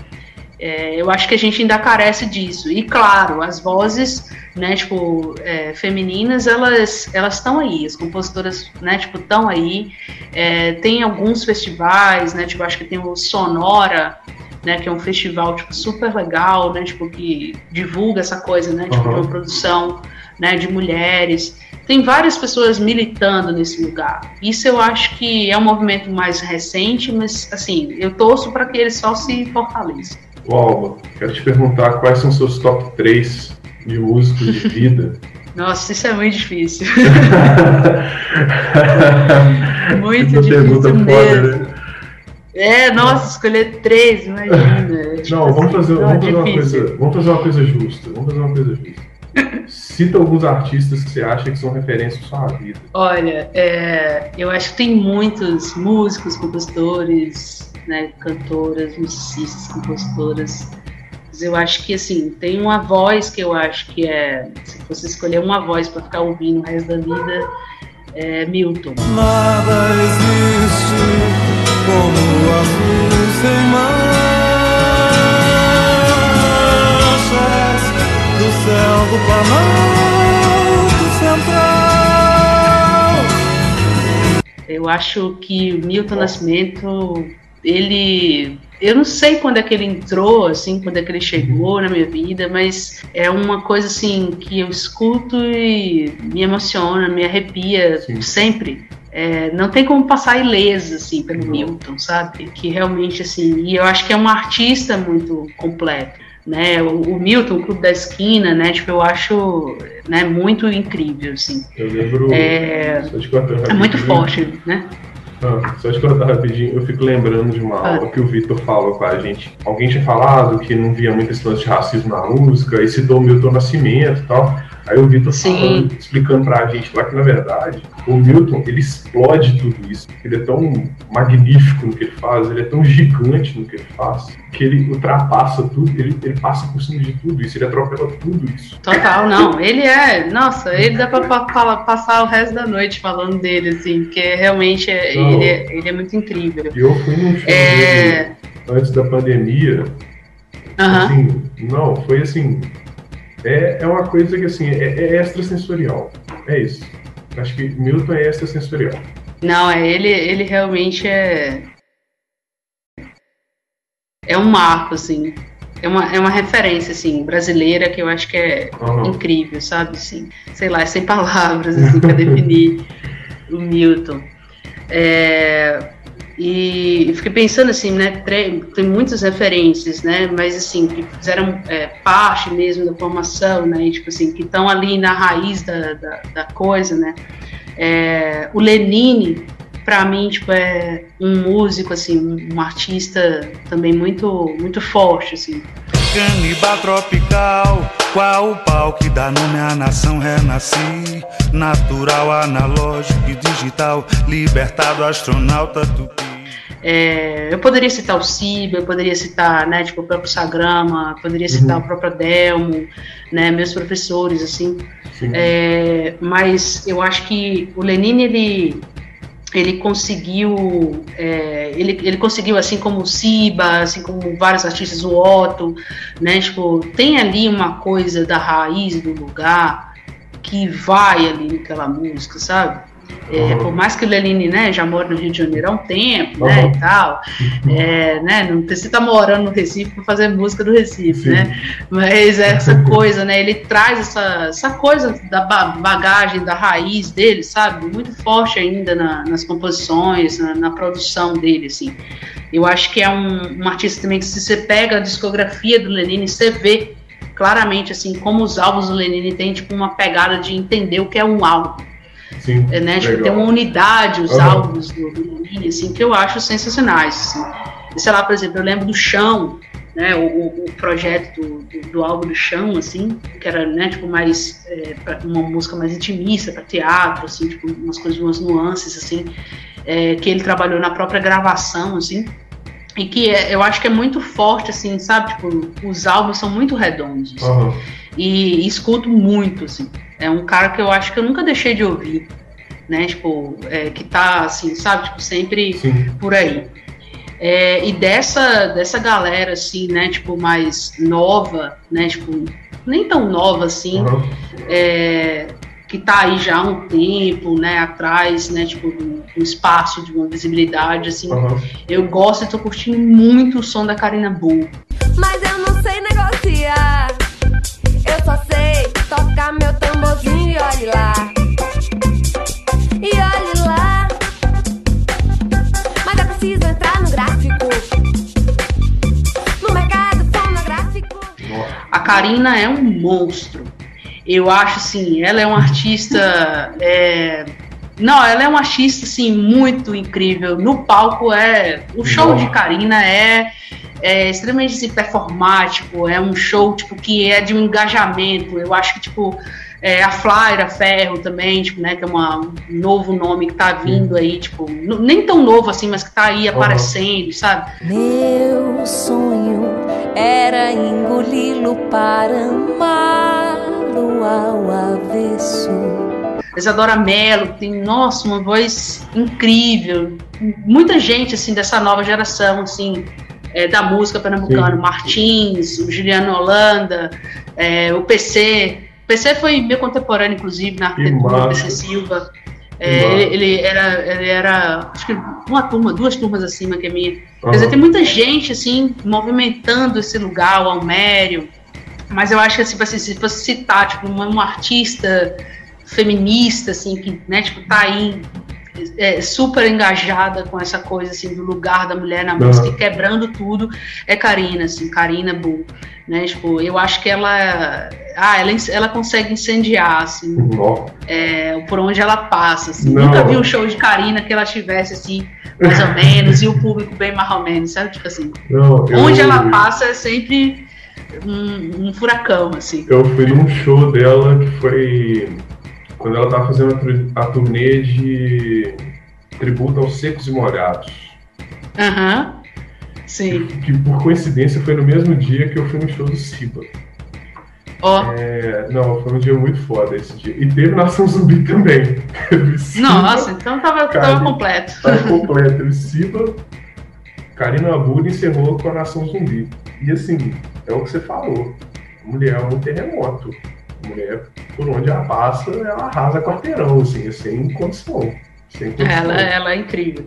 [0.61, 2.71] É, eu acho que a gente ainda carece disso.
[2.71, 8.99] E claro, as vozes, né, tipo, é, femininas, elas elas estão aí, as compositoras, né,
[8.99, 9.93] tipo, estão aí.
[10.33, 14.19] É, tem alguns festivais, né, tipo, acho que tem o Sonora,
[14.63, 18.85] né, que é um festival tipo super legal, né, tipo que divulga essa coisa, né,
[18.85, 19.15] tipo uhum.
[19.15, 20.03] de uma produção,
[20.39, 21.59] né, de mulheres.
[21.87, 24.21] Tem várias pessoas militando nesse lugar.
[24.43, 28.79] Isso eu acho que é um movimento mais recente, mas assim, eu torço para que
[28.79, 30.19] ele só se fortaleça.
[30.47, 35.19] Ô Alba, quero te perguntar quais são seus top 3 de músicos de vida.
[35.55, 36.87] Nossa, isso é muito difícil.
[40.01, 41.11] muito difícil pergunta mesmo.
[41.11, 41.75] Foda, né?
[42.55, 45.17] É, nossa, escolher três, imagina.
[45.23, 48.11] Tipo não, vamos fazer, assim, vamos, fazer uma coisa, vamos fazer uma coisa justa.
[48.15, 49.10] Vamos fazer uma coisa justa.
[49.91, 52.81] Cita alguns artistas que você acha que são referências para sua vida.
[52.95, 60.71] Olha, é, eu acho que tem muitos músicos, compositores, né, cantoras, musicistas, compositoras.
[61.29, 65.07] Mas eu acho que assim, tem uma voz que eu acho que é, se fosse
[65.07, 67.51] escolher uma voz para ficar ouvindo o resto da vida,
[68.15, 68.95] é Milton.
[69.15, 71.01] Nada existe
[71.85, 74.30] como a luz em manchas
[78.71, 81.61] céu do Planalto Central.
[84.69, 87.27] Eu acho que Milton Nascimento
[87.65, 91.83] ele eu não sei quando é que ele entrou, assim, quando é que ele chegou
[91.83, 97.25] na minha vida, mas é uma coisa assim que eu escuto e me emociona, me
[97.25, 98.23] arrepia Sim.
[98.23, 98.89] sempre.
[99.13, 101.45] É, não tem como passar ilesa assim pelo.
[101.45, 102.45] Milton, sabe?
[102.55, 106.83] Que realmente assim, e eu acho que é um artista muito completo né?
[106.83, 108.73] O, o, Milton, o Clube da Esquina, né?
[108.73, 109.77] Tipo, eu acho
[110.09, 111.65] né, muito incrível, assim.
[111.77, 112.33] Eu lembro.
[112.33, 113.03] É,
[113.69, 114.85] é muito forte, né?
[115.43, 117.97] Ah, só te cortar rapidinho, eu fico lembrando de uma ah.
[117.97, 119.57] aula que o Vitor falou com a gente.
[119.65, 123.21] Alguém tinha falado que não via muita história de racismo na música, e citou o
[123.23, 124.61] Milton Nascimento e tal.
[124.87, 129.59] Aí o Vitor falando, explicando pra gente lá que, na verdade, o Milton, ele explode
[129.59, 130.09] tudo isso.
[130.25, 133.87] Ele é tão magnífico no que ele faz, ele é tão gigante no que ele
[133.97, 138.11] faz, que ele ultrapassa tudo, ele, ele passa por cima de tudo isso, ele atropela
[138.21, 138.81] tudo isso.
[138.81, 139.61] Total, não.
[139.61, 144.05] Ele é, nossa, ele dá pra, pra passar o resto da noite falando dele, assim,
[144.05, 146.71] porque realmente é, ele, é, ele é muito incrível.
[146.75, 148.13] Eu fui num show é...
[148.13, 148.37] dele
[148.69, 149.85] antes da pandemia.
[150.79, 150.97] Uhum.
[150.97, 152.61] Assim, não, foi assim,
[153.45, 156.13] é, é uma coisa que assim, é, é extrasensorial.
[156.47, 156.85] É isso.
[157.37, 159.01] Acho que Milton é extrasensorial.
[159.43, 161.63] Não, é, ele, ele realmente é.
[164.27, 165.35] É um marco, assim.
[165.83, 169.07] É uma, é uma referência, assim, brasileira que eu acho que é uhum.
[169.07, 169.97] incrível, sabe?
[169.97, 172.85] Assim, sei lá, é sem palavras, assim, para definir
[173.51, 174.23] o Milton.
[174.91, 175.95] É,
[176.43, 178.23] e fiquei pensando assim, né,
[178.75, 184.09] tem muitas referências, né, mas assim, que fizeram é, parte mesmo da formação, né, tipo
[184.09, 187.15] assim, que estão ali na raiz da, da, da coisa, né.
[187.77, 189.47] É, o Lenine,
[189.85, 195.63] para mim, tipo, é um músico, assim, um, artista também muito, muito forte, assim.
[196.15, 201.23] Caniba tropical, qual o pau que dá nome à nação renasci?
[201.53, 206.20] Natural, analógico e digital, libertado astronauta tupi.
[206.83, 211.49] É, eu poderia citar o Ciba, eu poderia citar, né, tipo, o próprio Sagrama, poderia
[211.49, 211.83] citar uhum.
[211.83, 212.89] o próprio Adelmo,
[213.31, 214.79] né, meus professores, assim.
[215.35, 218.81] É, mas eu acho que o Lenin, ele,
[219.53, 225.15] ele conseguiu, é, ele, ele conseguiu, assim como o Siba, assim como vários artistas, o
[225.15, 225.75] Otto,
[226.19, 229.95] né, tipo, tem ali uma coisa da raiz do lugar
[230.43, 232.90] que vai ali naquela música, sabe?
[233.33, 235.79] É, por mais que o Lenine né, já mora no Rio de Janeiro há um
[235.79, 237.21] tempo, né, e tal,
[237.69, 241.31] é, né, não precisa estar morando no Recife para fazer música do Recife, Sim.
[241.31, 247.45] né, mas essa coisa, né, ele traz essa, essa coisa da bagagem, da raiz dele,
[247.45, 251.95] sabe, muito forte ainda na, nas composições, na, na, produção dele, assim.
[252.53, 255.89] Eu acho que é um, um artista também que se você pega a discografia do
[255.89, 256.95] Lenine, você vê
[257.41, 261.19] claramente, assim, como os álbuns do Lenine têm, tipo, uma pegada de entender o que
[261.19, 261.83] é um álbum,
[262.39, 263.01] Sim, né?
[263.01, 264.43] Tipo, tem uma unidade, os uhum.
[264.43, 267.15] álbuns do, do assim, que eu acho sensacionais.
[267.15, 267.99] Assim.
[267.99, 269.59] Sei lá, por exemplo, eu lembro do Chão,
[269.95, 274.07] né, o, o projeto do, do, do, álbum do Chão, assim, que era, né, tipo,
[274.07, 279.25] mais, é, uma música mais intimista, para teatro, assim, tipo, umas coisas, umas nuances, assim,
[279.85, 282.27] é, que ele trabalhou na própria gravação, assim,
[282.97, 285.49] e que é, eu acho que é muito forte, assim, sabe, tipo,
[285.87, 287.75] os álbuns são muito redondos, uhum.
[288.17, 289.89] E, e escuto muito, assim,
[290.19, 292.29] é um cara que eu acho que eu nunca deixei de ouvir,
[292.89, 293.07] né?
[293.07, 295.05] Tipo, é, que tá assim, sabe?
[295.05, 296.11] Tipo, sempre Sim.
[296.21, 296.67] por aí.
[297.39, 300.09] É, e dessa, dessa galera, assim, né?
[300.09, 302.07] Tipo, mais nova, né?
[302.09, 302.45] Tipo,
[302.87, 304.23] nem tão nova assim, uhum.
[304.69, 305.47] é,
[305.89, 307.79] que tá aí já há um tempo, né?
[307.79, 308.67] Atrás, né?
[308.67, 311.33] Tipo, um, um espaço de uma visibilidade, assim.
[311.33, 311.59] Uhum.
[311.89, 314.69] Eu gosto e tô curtindo muito o som da Karina Bull.
[315.17, 317.20] Mas eu não sei negociar.
[318.21, 321.15] Eu só sei tocar meu tamborzinho e olhe lá.
[323.01, 324.09] E olhe lá.
[326.05, 327.67] Mas é preciso entrar no gráfico.
[329.63, 331.21] No mercado fonográfico.
[331.91, 333.65] A Karina é um monstro.
[334.27, 336.75] Eu acho assim, ela é uma artista.
[336.81, 337.47] É...
[337.99, 340.59] Não, ela é uma artista assim muito incrível.
[340.59, 343.53] No palco é o show de Karina é
[344.03, 348.59] é extremamente assim, performático, é um show tipo que é de um engajamento.
[348.59, 349.39] Eu acho que tipo
[349.83, 353.73] é, a Flyra Ferro também, tipo, né, que é uma, um novo nome que tá
[353.73, 357.33] vindo aí, tipo, nem tão novo assim, mas que tá aí aparecendo, uhum.
[357.33, 357.71] sabe?
[357.83, 359.65] Meu sonho
[360.15, 365.71] era engoli-lo para amá-lo ao avesso.
[366.57, 370.19] Isadora Mello tem, nossa, uma voz incrível.
[370.67, 373.07] Muita gente, assim, dessa nova geração, assim,
[373.55, 374.83] é, da música pernambucana, Sim.
[374.83, 377.11] Martins, o Juliano Holanda,
[377.57, 378.79] é, o PC.
[379.05, 382.31] O PC foi meu contemporâneo, inclusive, na arquitetura, o PC Silva.
[382.79, 387.11] É, ele, era, ele era, acho que uma turma, duas turmas acima que a minha.
[387.11, 387.51] Uhum.
[387.51, 391.49] Quer dizer, tem muita gente, assim, movimentando esse lugar, o Almério.
[392.09, 395.37] Mas eu acho que, assim, se fosse citar, tipo, uma, uma artista
[395.85, 398.23] feminista, assim, que, né, tipo, tá aí
[398.97, 402.75] é, super engajada com essa coisa assim do lugar da mulher na música uhum.
[402.75, 403.69] e quebrando tudo
[404.07, 405.65] é Karina assim Karina Bull
[406.07, 406.25] né?
[406.25, 410.37] Tipo eu acho que ela ah ela, ela consegue incendiar assim
[411.07, 412.91] é, por onde ela passa assim.
[412.91, 415.27] nunca vi um show de Karina que ela tivesse assim
[415.61, 417.93] mais ou menos e o público bem mais ou menos sabe?
[417.93, 420.67] Tipo assim Não, onde ela passa é sempre
[421.25, 422.87] um, um furacão assim.
[422.89, 425.29] Eu fui num show dela que foi
[426.01, 428.75] quando ela estava fazendo a turnê de
[429.39, 431.11] tributo aos secos e molhados.
[431.79, 432.35] Aham.
[432.35, 432.41] Uhum.
[433.07, 433.47] Sim.
[433.47, 436.63] Que, que, por coincidência foi no mesmo dia que eu fui no show do Siba.
[437.83, 438.03] Ó.
[438.03, 438.13] Oh.
[438.13, 440.35] É, não, foi um dia muito foda esse dia.
[440.39, 442.03] E teve Nação Zumbi também.
[442.81, 444.81] Nossa, então tava, tava completo.
[444.83, 445.65] Tava completo.
[445.65, 446.35] O Siba,
[447.35, 449.49] Karina Abud encerrou com a Nação Zumbi.
[449.83, 450.33] E assim,
[450.67, 451.55] é o que você falou.
[452.05, 453.31] Mulher é um terremoto
[453.91, 454.23] mulher,
[454.57, 458.13] por onde ela passa, ela arrasa quarteirão, assim, sem condição.
[458.49, 458.91] Sem condição.
[458.91, 460.05] Ela, ela é incrível.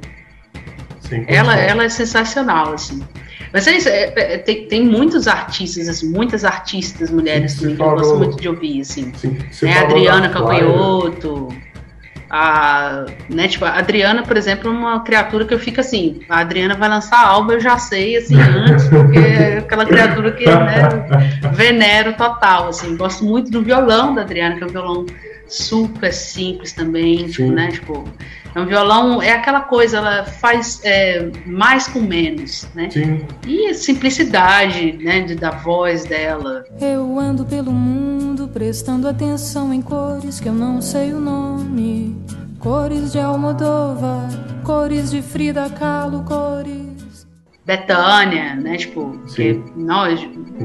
[1.27, 3.03] Ela, ela é sensacional, assim.
[3.51, 7.75] Mas é isso, é, é, tem, tem muitos artistas, assim, muitas artistas mulheres Sim, também,
[7.75, 9.11] que eu gosto muito de ouvir, assim.
[9.15, 9.79] Sim, né?
[9.79, 11.49] Adriana Capanhoto,
[12.35, 16.39] a, né, tipo, a Adriana, por exemplo, é uma criatura que eu fico assim, a
[16.39, 20.81] Adriana vai lançar álbum, eu já sei, assim, antes, porque é aquela criatura que, né,
[21.51, 25.05] venero total, assim, gosto muito do violão da Adriana, que é um violão
[25.47, 28.03] super simples também, tipo, né, tipo,
[28.55, 32.89] é um violão, é aquela coisa, ela faz é, mais com menos, né?
[32.89, 33.25] Sim.
[33.47, 36.65] E a simplicidade, né, de, da voz dela.
[36.79, 42.15] Eu ando pelo mundo prestando atenção em cores que eu não sei o nome.
[42.59, 44.29] Cores de Almodóvar
[44.63, 46.82] cores de Frida Kahlo, cores.
[47.65, 48.75] Betânia, né?
[48.77, 49.63] Tipo, Sim.
[49.63, 50.19] que nós.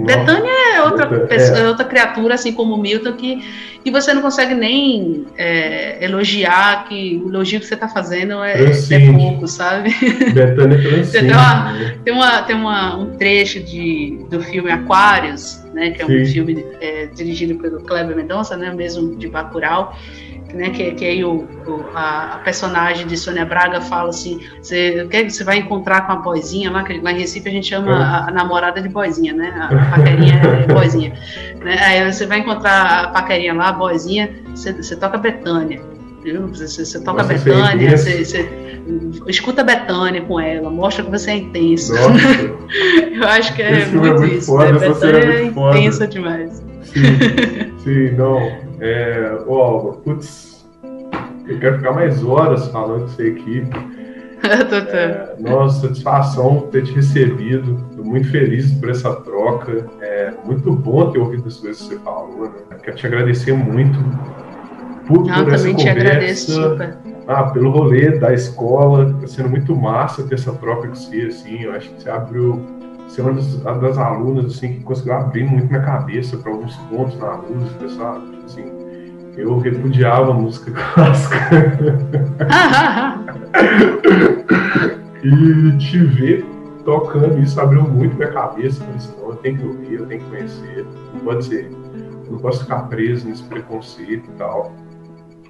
[0.05, 1.63] Betânia é outra, Outra- pessoa, é.
[1.63, 3.43] é outra criatura, assim como o Milton, que,
[3.85, 8.65] que você não consegue nem é, elogiar, que o elogio que você tá fazendo é,
[8.65, 9.91] é pouco, sabe?
[10.35, 11.27] Betânia transcende.
[11.29, 11.95] Tem uma- né?
[12.05, 16.27] Tem, uma, tem uma, um trecho de, do filme Aquários, né, que é um Sim.
[16.27, 19.97] filme é, dirigido pelo Kleber Mendonça, né, mesmo de Bacurau,
[20.55, 25.07] né, que, que aí o, o- a, a personagem de Sônia Braga fala assim, você,
[25.11, 27.93] é você vai encontrar com a boizinha lá, que lá em Recife a gente chama
[27.97, 31.13] a, a namorada de boizinha, né, a paquerinha é boizinha.
[31.63, 35.81] Né, aí você vai encontrar a paquerinha lá, a boizinha, você, você toca Betânia.
[36.23, 36.49] Viu?
[36.49, 38.51] Você, toca Nossa, é Betânia, você, você
[39.29, 41.93] escuta Betânia com ela, mostra que você é intenso.
[43.15, 44.47] Eu acho que é Esse filme é muito muito isso.
[44.47, 44.87] foda, né?
[44.87, 45.79] é Betânia é muito foda.
[45.79, 46.63] intensa demais.
[46.83, 48.68] sim, sim, não.
[48.81, 50.67] É, ó, putz,
[51.47, 53.65] eu quero ficar mais horas falando aqui.
[54.41, 57.77] Tô- tô- É, nossa, satisfação ter te recebido.
[57.91, 59.85] Estou muito feliz por essa troca.
[60.01, 62.45] É muito bom ter ouvido as coisas que você falou.
[62.71, 62.77] Né?
[62.83, 63.99] Quero te agradecer muito
[65.09, 65.91] por, Não, por essa conversa.
[65.91, 66.77] agradeço.
[67.27, 71.63] Ah, pelo rolê da escola, tá sendo muito massa ter essa troca com você, assim,
[71.63, 72.65] eu acho que você abriu,
[73.17, 77.19] é uma das, das alunas, assim, que conseguiu abrir muito minha cabeça para alguns pontos
[77.19, 78.27] na música, sabe?
[78.27, 78.73] Tipo Assim,
[79.37, 81.37] eu repudiava a música clássica
[85.23, 86.45] e te ver
[86.89, 90.23] tocando isso abriu muito minha cabeça, falei assim, não, eu tenho que ouvir, eu tenho
[90.23, 91.71] que conhecer, não pode ser,
[92.25, 94.73] eu não posso ficar preso nesse preconceito e tal.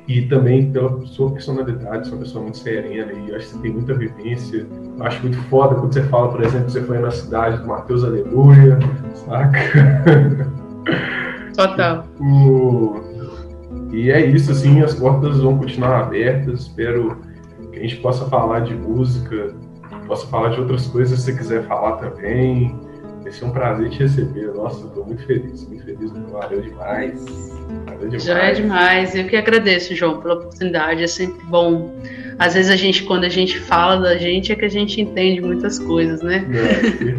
[0.09, 3.93] E também pela sua personalidade, uma pessoa muito serena e acho que você tem muita
[3.95, 4.67] vivência.
[4.99, 7.67] Eu acho muito foda quando você fala, por exemplo, que você foi na cidade do
[7.69, 8.79] Mateus Aleluia,
[9.15, 9.59] saca?
[11.55, 12.07] Total.
[12.21, 13.01] O-
[13.93, 16.61] E é isso, assim, as portas vão continuar abertas.
[16.61, 17.17] Espero
[17.71, 19.55] que a gente possa falar de música,
[20.07, 22.75] possa falar de outras coisas se você quiser falar também.
[23.23, 24.53] Vai ser um prazer te receber.
[24.55, 26.13] Nossa, tô muito feliz, muito feliz.
[26.31, 27.25] Valeu demais.
[27.87, 28.25] Valeu demais.
[28.25, 29.15] Já é demais.
[29.15, 31.03] Eu que agradeço, João, pela oportunidade.
[31.03, 31.93] É sempre bom.
[32.39, 35.41] Às vezes a gente, quando a gente fala da gente, é que a gente entende
[35.41, 36.41] muitas coisas, né?
[36.41, 37.19] Perfeito.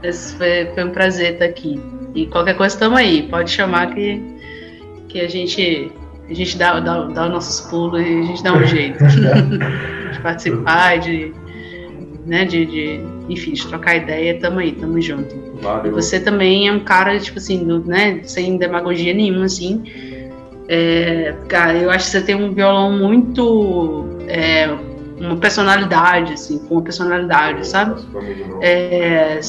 [0.02, 1.80] Esse foi, foi um prazer estar aqui.
[2.14, 3.24] E qualquer coisa, estamos aí.
[3.28, 4.22] Pode chamar que,
[5.08, 5.90] que a gente,
[6.30, 10.20] a gente dá, dá, dá os nossos pulos e a gente dá um jeito de
[10.22, 11.34] participar, de,
[12.24, 14.38] né, de, de, enfim, de trocar ideia.
[14.38, 15.34] Tamo aí, tamo junto.
[15.34, 15.92] E Valeu.
[15.92, 19.82] você também é um cara, tipo assim, do, né, sem demagogia nenhuma, assim.
[20.68, 24.06] É, cara, eu acho que você tem um violão muito.
[24.28, 24.68] é,
[25.18, 28.02] uma personalidade, assim, com uma personalidade, sabe?
[28.60, 29.40] É,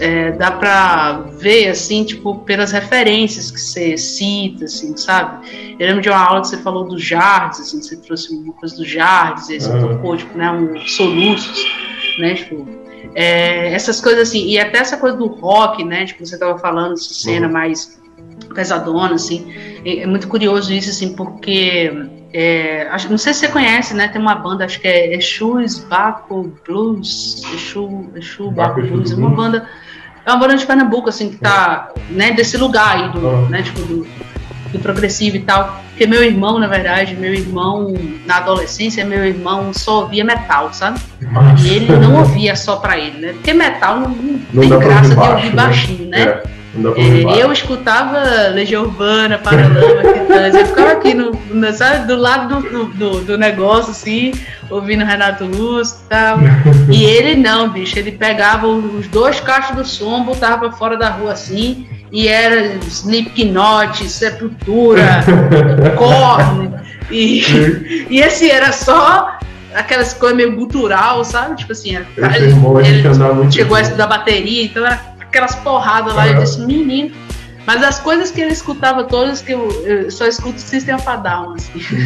[0.00, 5.48] é, dá pra ver, assim, tipo, pelas referências que você cita, assim, sabe?
[5.78, 8.76] Eu lembro de uma aula que você falou dos jardes, assim, você trouxe uma coisa
[8.76, 9.88] dos jardes, aí você Aham.
[9.88, 11.64] tocou, tipo, né, uns soluços,
[12.18, 12.66] né, tipo,
[13.14, 16.94] é, essas coisas assim, e até essa coisa do rock, né, tipo, você tava falando,
[16.94, 17.52] essa cena Uhum.
[17.52, 18.00] mais
[18.54, 19.52] pesadona, assim,
[19.84, 21.92] é, é muito curioso isso, assim, porque
[22.32, 24.08] é, acho, não sei se você conhece, né?
[24.08, 29.14] Tem uma banda, acho que é Exu's Baco Blues, Exu, Exu Baco Baco Blues, é
[29.14, 29.68] uma banda,
[30.26, 33.48] é uma banda de Pernambuco, assim, que tá, né, desse lugar aí, do, Ah.
[33.48, 34.04] né, tipo, do,
[34.74, 35.82] do progressivo e tal.
[35.90, 37.94] Porque meu irmão, na verdade, meu irmão,
[38.26, 41.00] na adolescência, meu irmão só ouvia metal, sabe?
[41.62, 43.32] E ele não ouvia só pra ele, né?
[43.32, 44.08] Porque metal não,
[44.52, 45.50] não tem graça de ouvir né?
[45.50, 46.22] baixinho, né?
[46.22, 46.50] É, dá pra
[46.96, 48.20] É, eu escutava
[48.52, 50.54] Legião Urbana, Paralama, Titãs.
[50.54, 54.32] Eu ficava aqui no, no- sabe, do lado do, do, do- negócio, assim,
[54.68, 56.38] ouvindo Renato Luz e tal.
[56.90, 57.98] E ele não, bicho.
[57.98, 62.76] Ele pegava os dois cachos do som, botava pra fora da rua assim, e era
[62.86, 65.24] Slipknot, Sepultura,
[65.96, 66.70] Korn.
[67.10, 69.38] E, e esse era só
[69.74, 71.56] aquelas coisas meio gutural, sabe?
[71.56, 72.06] Tipo assim, era-
[72.36, 76.28] ele muito chegou a estudar bateria, então era aquelas porradas lá.
[76.28, 77.14] Eu disse, menino.
[77.66, 81.16] Mas as coisas que ele escutava todas, que eu, eu só escuto System of a
[81.16, 81.72] Down, assim.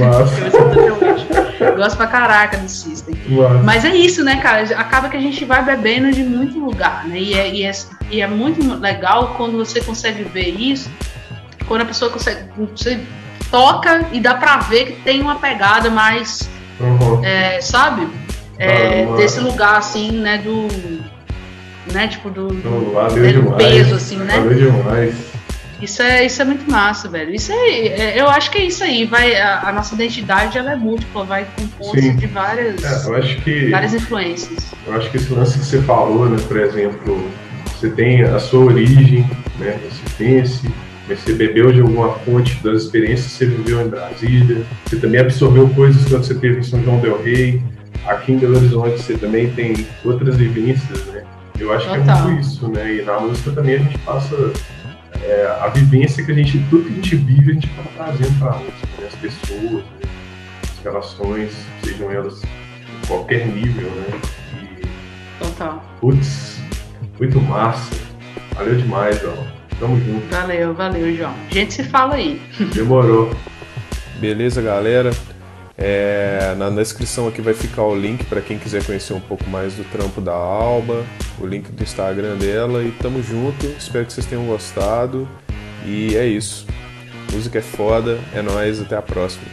[1.60, 1.66] Eu.
[1.66, 3.16] Eu gosto pra caraca do System.
[3.28, 3.54] Massa.
[3.64, 4.62] Mas é isso, né, cara?
[4.76, 7.18] Acaba que a gente vai bebendo de muito lugar, né?
[7.18, 7.72] E é, e é,
[8.08, 10.88] e é muito legal quando você consegue ver isso,
[11.66, 12.42] quando a pessoa consegue.
[12.56, 13.00] Você
[13.50, 16.48] toca e dá pra ver que tem uma pegada mais
[16.78, 17.24] Uhum.
[17.24, 18.06] é, sabe?
[18.56, 20.68] É, Ah, uma- desse lugar, assim, né, do...
[21.92, 23.56] Né, tipo, do, do, demais.
[23.56, 24.38] peso, assim, né?
[24.38, 25.14] Valeu demais.
[25.80, 27.32] Isso é, isso é muito massa, velho.
[27.32, 29.04] Isso é, eu acho que é isso aí.
[29.04, 32.16] Vai, a, a nossa identidade, ela é múltipla, vai compondo Sim.
[32.16, 34.72] de várias, É, eu acho que várias influências.
[34.86, 37.30] eu acho que esse lance que você falou, né, por exemplo,
[37.66, 39.24] você tem a sua origem,
[39.58, 40.68] né, recifense,
[41.08, 45.20] mas você bebeu de alguma fonte das experiências que você viveu em Brasília, você também
[45.20, 47.62] absorveu coisas quando você teve em São João del Rei,
[48.04, 51.22] aqui em Belo Horizonte você também tem outras vivências, né?
[51.60, 52.04] Eu acho Total.
[52.04, 52.94] que é muito isso, né?
[52.94, 54.34] E na música também a gente passa
[55.22, 58.38] é, a vivência que a gente, tudo que a gente vive, a gente está trazendo
[58.38, 59.08] para a música, né?
[59.08, 59.82] As pessoas, né?
[60.62, 61.52] as relações,
[61.82, 64.20] sejam elas em qualquer nível, né?
[64.62, 65.84] E, Total.
[66.00, 66.60] Putz,
[67.18, 67.90] muito massa.
[68.54, 69.46] Valeu demais, João.
[69.80, 70.26] Tamo junto.
[70.34, 71.34] Valeu, valeu, João.
[71.50, 72.40] A gente se fala aí.
[72.74, 73.32] Demorou.
[74.20, 75.10] Beleza, galera?
[75.80, 79.74] É, na descrição aqui vai ficar o link para quem quiser conhecer um pouco mais
[79.74, 81.06] do trampo da Alba,
[81.38, 83.64] o link do Instagram dela e tamo junto.
[83.66, 85.28] Espero que vocês tenham gostado.
[85.86, 86.66] E é isso.
[87.32, 89.44] Música é foda, é nóis, até a próxima.